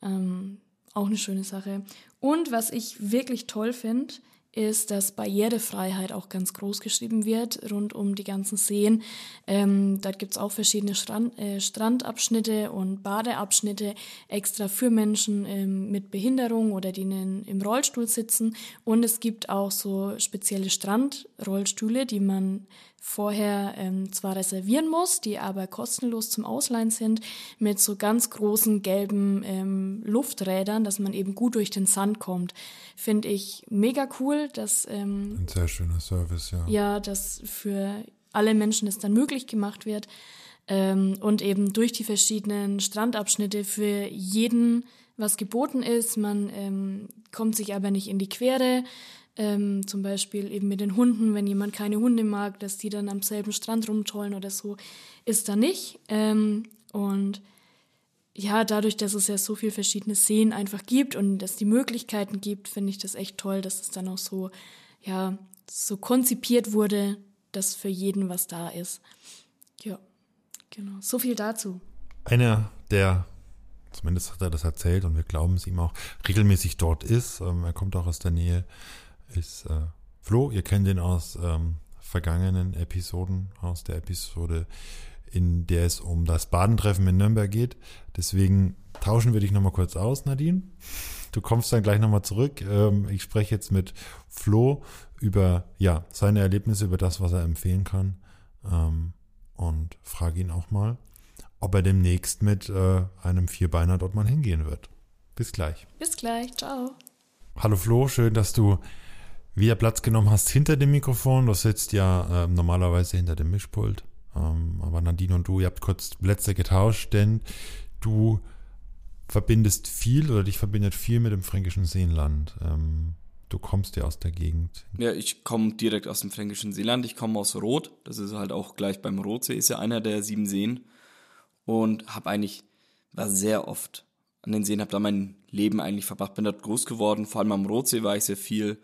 Ähm, 0.02 0.58
auch 0.96 1.06
eine 1.06 1.16
schöne 1.16 1.44
Sache. 1.44 1.82
Und 2.20 2.50
was 2.50 2.70
ich 2.70 3.12
wirklich 3.12 3.46
toll 3.46 3.72
finde, 3.72 4.14
ist, 4.56 4.90
dass 4.90 5.12
Barrierefreiheit 5.12 6.12
auch 6.12 6.30
ganz 6.30 6.54
groß 6.54 6.80
geschrieben 6.80 7.26
wird 7.26 7.70
rund 7.70 7.92
um 7.92 8.14
die 8.14 8.24
ganzen 8.24 8.56
Seen. 8.56 9.02
Ähm, 9.46 10.00
gibt 10.18 10.32
es 10.32 10.38
auch 10.38 10.50
verschiedene 10.50 10.94
Strand, 10.94 11.38
äh, 11.38 11.60
Strandabschnitte 11.60 12.72
und 12.72 13.02
Badeabschnitte 13.02 13.94
extra 14.28 14.68
für 14.68 14.88
Menschen 14.88 15.44
ähm, 15.44 15.90
mit 15.90 16.10
Behinderung 16.10 16.72
oder 16.72 16.90
die 16.90 17.02
in, 17.02 17.44
im 17.44 17.60
Rollstuhl 17.60 18.06
sitzen. 18.06 18.56
Und 18.84 19.04
es 19.04 19.20
gibt 19.20 19.50
auch 19.50 19.70
so 19.70 20.18
spezielle 20.18 20.70
Strandrollstühle, 20.70 22.06
die 22.06 22.20
man 22.20 22.66
vorher 23.00 23.74
ähm, 23.76 24.12
zwar 24.12 24.36
reservieren 24.36 24.88
muss, 24.88 25.20
die 25.20 25.38
aber 25.38 25.66
kostenlos 25.66 26.30
zum 26.30 26.44
Ausleihen 26.44 26.90
sind, 26.90 27.20
mit 27.58 27.78
so 27.78 27.96
ganz 27.96 28.30
großen 28.30 28.82
gelben 28.82 29.42
ähm, 29.44 30.02
Lufträdern, 30.04 30.84
dass 30.84 30.98
man 30.98 31.12
eben 31.12 31.34
gut 31.34 31.54
durch 31.54 31.70
den 31.70 31.86
Sand 31.86 32.18
kommt. 32.18 32.52
Finde 32.96 33.28
ich 33.28 33.64
mega 33.70 34.08
cool, 34.20 34.48
dass 34.52 34.86
ähm, 34.90 35.38
ein 35.42 35.48
sehr 35.48 35.68
schöner 35.68 36.00
Service, 36.00 36.50
ja. 36.50 36.66
Ja, 36.66 37.00
dass 37.00 37.40
für 37.44 38.04
alle 38.32 38.54
Menschen 38.54 38.88
es 38.88 38.98
dann 38.98 39.12
möglich 39.12 39.46
gemacht 39.46 39.86
wird 39.86 40.08
ähm, 40.68 41.16
und 41.20 41.42
eben 41.42 41.72
durch 41.72 41.92
die 41.92 42.04
verschiedenen 42.04 42.80
Strandabschnitte 42.80 43.64
für 43.64 44.08
jeden 44.08 44.84
was 45.16 45.36
geboten 45.36 45.82
ist. 45.82 46.16
Man 46.16 46.50
ähm, 46.52 47.08
kommt 47.32 47.56
sich 47.56 47.74
aber 47.74 47.90
nicht 47.90 48.08
in 48.08 48.18
die 48.18 48.28
Quere. 48.28 48.84
Ähm, 49.38 49.86
zum 49.86 50.02
Beispiel 50.02 50.50
eben 50.50 50.68
mit 50.68 50.80
den 50.80 50.96
Hunden, 50.96 51.34
wenn 51.34 51.46
jemand 51.46 51.74
keine 51.74 51.96
Hunde 51.98 52.24
mag, 52.24 52.58
dass 52.60 52.78
die 52.78 52.88
dann 52.88 53.08
am 53.10 53.20
selben 53.20 53.52
Strand 53.52 53.88
rumtollen 53.88 54.32
oder 54.32 54.50
so, 54.50 54.76
ist 55.26 55.48
da 55.48 55.56
nicht. 55.56 55.98
Ähm, 56.08 56.64
und 56.92 57.42
ja, 58.34 58.64
dadurch, 58.64 58.96
dass 58.96 59.14
es 59.14 59.28
ja 59.28 59.38
so 59.38 59.54
viele 59.54 59.72
verschiedene 59.72 60.14
Seen 60.14 60.52
einfach 60.52 60.82
gibt 60.84 61.16
und 61.16 61.38
dass 61.38 61.56
die 61.56 61.64
Möglichkeiten 61.64 62.40
gibt, 62.40 62.68
finde 62.68 62.90
ich 62.90 62.98
das 62.98 63.14
echt 63.14 63.38
toll, 63.38 63.62
dass 63.62 63.80
es 63.80 63.90
dann 63.90 64.08
auch 64.08 64.18
so, 64.18 64.50
ja, 65.02 65.38
so 65.70 65.96
konzipiert 65.96 66.72
wurde, 66.72 67.16
dass 67.52 67.74
für 67.74 67.88
jeden 67.88 68.28
was 68.28 68.46
da 68.46 68.68
ist. 68.68 69.00
Ja, 69.82 69.98
genau. 70.70 70.98
So 71.00 71.18
viel 71.18 71.34
dazu. 71.34 71.80
Einer, 72.24 72.70
der, 72.90 73.24
zumindest 73.92 74.32
hat 74.32 74.42
er 74.42 74.50
das 74.50 74.64
erzählt 74.64 75.04
und 75.04 75.16
wir 75.16 75.22
glauben 75.22 75.54
es 75.54 75.66
ihm 75.66 75.78
auch, 75.78 75.94
regelmäßig 76.28 76.76
dort 76.76 77.04
ist, 77.04 77.40
ähm, 77.40 77.64
er 77.64 77.72
kommt 77.72 77.96
auch 77.96 78.06
aus 78.06 78.18
der 78.18 78.32
Nähe, 78.32 78.64
ist 79.34 79.66
äh, 79.66 79.86
Flo. 80.20 80.50
Ihr 80.50 80.62
kennt 80.62 80.88
ihn 80.88 80.98
aus 80.98 81.38
ähm, 81.42 81.76
vergangenen 81.98 82.74
Episoden, 82.74 83.50
aus 83.60 83.84
der 83.84 83.96
Episode, 83.96 84.66
in 85.30 85.66
der 85.66 85.86
es 85.86 86.00
um 86.00 86.24
das 86.24 86.46
Badentreffen 86.46 87.06
in 87.08 87.16
Nürnberg 87.16 87.50
geht. 87.50 87.76
Deswegen 88.16 88.76
tauschen 89.00 89.32
wir 89.32 89.40
dich 89.40 89.52
nochmal 89.52 89.72
kurz 89.72 89.96
aus, 89.96 90.24
Nadine. 90.24 90.62
Du 91.32 91.40
kommst 91.40 91.72
dann 91.72 91.82
gleich 91.82 92.00
nochmal 92.00 92.22
zurück. 92.22 92.62
Ähm, 92.62 93.08
ich 93.08 93.22
spreche 93.22 93.54
jetzt 93.54 93.70
mit 93.70 93.92
Flo 94.28 94.82
über 95.20 95.64
ja, 95.78 96.04
seine 96.10 96.40
Erlebnisse, 96.40 96.86
über 96.86 96.96
das, 96.96 97.20
was 97.20 97.32
er 97.32 97.42
empfehlen 97.42 97.84
kann. 97.84 98.16
Ähm, 98.64 99.12
und 99.54 99.96
frage 100.02 100.40
ihn 100.40 100.50
auch 100.50 100.70
mal, 100.70 100.96
ob 101.60 101.74
er 101.74 101.82
demnächst 101.82 102.42
mit 102.42 102.68
äh, 102.68 103.02
einem 103.22 103.48
Vierbeiner 103.48 103.98
dort 103.98 104.14
mal 104.14 104.26
hingehen 104.26 104.66
wird. 104.66 104.88
Bis 105.34 105.52
gleich. 105.52 105.86
Bis 105.98 106.16
gleich. 106.16 106.54
Ciao. 106.56 106.92
Hallo 107.56 107.76
Flo, 107.76 108.08
schön, 108.08 108.34
dass 108.34 108.52
du 108.52 108.78
wieder 109.56 109.74
Platz 109.74 110.02
genommen 110.02 110.30
hast 110.30 110.50
hinter 110.50 110.76
dem 110.76 110.92
Mikrofon. 110.92 111.46
Du 111.46 111.54
sitzt 111.54 111.92
ja 111.92 112.44
äh, 112.44 112.46
normalerweise 112.46 113.16
hinter 113.16 113.34
dem 113.34 113.50
Mischpult. 113.50 114.04
Ähm, 114.36 114.80
aber 114.82 115.00
Nadine 115.00 115.34
und 115.34 115.48
du, 115.48 115.60
ihr 115.60 115.66
habt 115.66 115.80
kurz 115.80 116.14
Plätze 116.14 116.54
getauscht, 116.54 117.12
denn 117.12 117.40
du 118.00 118.38
verbindest 119.28 119.88
viel 119.88 120.30
oder 120.30 120.44
dich 120.44 120.58
verbindet 120.58 120.94
viel 120.94 121.20
mit 121.20 121.32
dem 121.32 121.42
fränkischen 121.42 121.86
Seenland. 121.86 122.54
Ähm, 122.62 123.14
du 123.48 123.58
kommst 123.58 123.96
ja 123.96 124.04
aus 124.04 124.18
der 124.18 124.30
Gegend. 124.30 124.86
Ja, 124.98 125.12
ich 125.12 125.42
komme 125.42 125.74
direkt 125.74 126.06
aus 126.06 126.20
dem 126.20 126.30
fränkischen 126.30 126.72
Seeland. 126.72 127.04
Ich 127.06 127.16
komme 127.16 127.38
aus 127.38 127.56
Rot. 127.56 127.92
Das 128.04 128.18
ist 128.18 128.34
halt 128.34 128.52
auch 128.52 128.76
gleich 128.76 129.00
beim 129.00 129.18
Rotsee, 129.18 129.54
ist 129.54 129.70
ja 129.70 129.78
einer 129.78 130.00
der 130.00 130.22
sieben 130.22 130.46
Seen. 130.46 130.84
Und 131.64 132.06
habe 132.06 132.28
eigentlich, 132.30 132.62
war 133.12 133.28
sehr 133.28 133.66
oft 133.66 134.04
an 134.42 134.52
den 134.52 134.64
Seen, 134.64 134.80
habe 134.80 134.90
da 134.90 135.00
mein 135.00 135.36
Leben 135.50 135.80
eigentlich 135.80 136.04
verbracht, 136.04 136.34
bin 136.34 136.44
dort 136.44 136.62
groß 136.62 136.86
geworden. 136.86 137.26
Vor 137.26 137.40
allem 137.40 137.52
am 137.52 137.66
Rotsee 137.66 138.02
war 138.02 138.16
ich 138.16 138.24
sehr 138.24 138.36
viel 138.36 138.78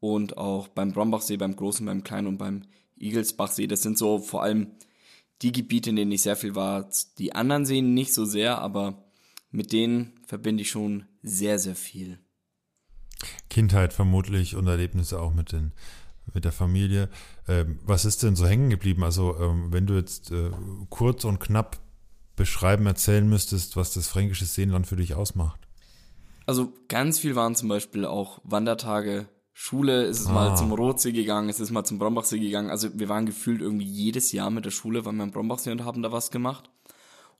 und 0.00 0.36
auch 0.36 0.68
beim 0.68 0.92
Brombachsee, 0.92 1.36
beim 1.36 1.56
Großen, 1.56 1.84
beim 1.84 2.04
Kleinen 2.04 2.28
und 2.28 2.38
beim 2.38 2.62
Igelsbachsee. 2.96 3.66
Das 3.66 3.82
sind 3.82 3.98
so 3.98 4.18
vor 4.18 4.42
allem 4.42 4.72
die 5.42 5.52
Gebiete, 5.52 5.90
in 5.90 5.96
denen 5.96 6.12
ich 6.12 6.22
sehr 6.22 6.36
viel 6.36 6.54
war. 6.54 6.88
Die 7.18 7.34
anderen 7.34 7.64
Seen 7.64 7.94
nicht 7.94 8.12
so 8.12 8.24
sehr, 8.24 8.58
aber 8.58 9.04
mit 9.50 9.72
denen 9.72 10.12
verbinde 10.26 10.62
ich 10.62 10.70
schon 10.70 11.04
sehr, 11.22 11.58
sehr 11.58 11.76
viel. 11.76 12.18
Kindheit 13.48 13.92
vermutlich 13.92 14.56
und 14.56 14.66
Erlebnisse 14.66 15.20
auch 15.20 15.34
mit 15.34 15.52
den 15.52 15.72
mit 16.34 16.44
der 16.44 16.52
Familie. 16.52 17.08
Ähm, 17.46 17.80
was 17.84 18.04
ist 18.04 18.22
denn 18.22 18.36
so 18.36 18.46
hängen 18.46 18.70
geblieben? 18.70 19.02
Also 19.02 19.36
ähm, 19.38 19.72
wenn 19.72 19.86
du 19.86 19.94
jetzt 19.94 20.30
äh, 20.30 20.50
kurz 20.90 21.24
und 21.24 21.40
knapp 21.40 21.78
beschreiben, 22.36 22.86
erzählen 22.86 23.28
müsstest, 23.28 23.76
was 23.76 23.92
das 23.94 24.08
fränkische 24.08 24.44
Seenland 24.44 24.86
für 24.86 24.96
dich 24.96 25.14
ausmacht. 25.14 25.60
Also 26.46 26.72
ganz 26.88 27.18
viel 27.18 27.34
waren 27.34 27.54
zum 27.54 27.68
Beispiel 27.68 28.04
auch 28.04 28.40
Wandertage. 28.44 29.26
Schule 29.60 30.04
ist 30.04 30.20
es 30.20 30.26
ah. 30.28 30.32
mal 30.32 30.56
zum 30.56 30.72
Rotsee 30.72 31.10
gegangen, 31.10 31.48
es 31.48 31.58
ist 31.58 31.72
mal 31.72 31.82
zum 31.82 31.98
Brombachsee 31.98 32.38
gegangen. 32.38 32.70
Also 32.70 32.96
wir 32.96 33.08
waren 33.08 33.26
gefühlt 33.26 33.60
irgendwie 33.60 33.86
jedes 33.86 34.30
Jahr 34.30 34.50
mit 34.50 34.64
der 34.64 34.70
Schule, 34.70 35.04
waren 35.04 35.16
wir 35.16 35.24
am 35.24 35.32
Brombachsee 35.32 35.72
und 35.72 35.84
haben 35.84 36.00
da 36.00 36.12
was 36.12 36.30
gemacht. 36.30 36.70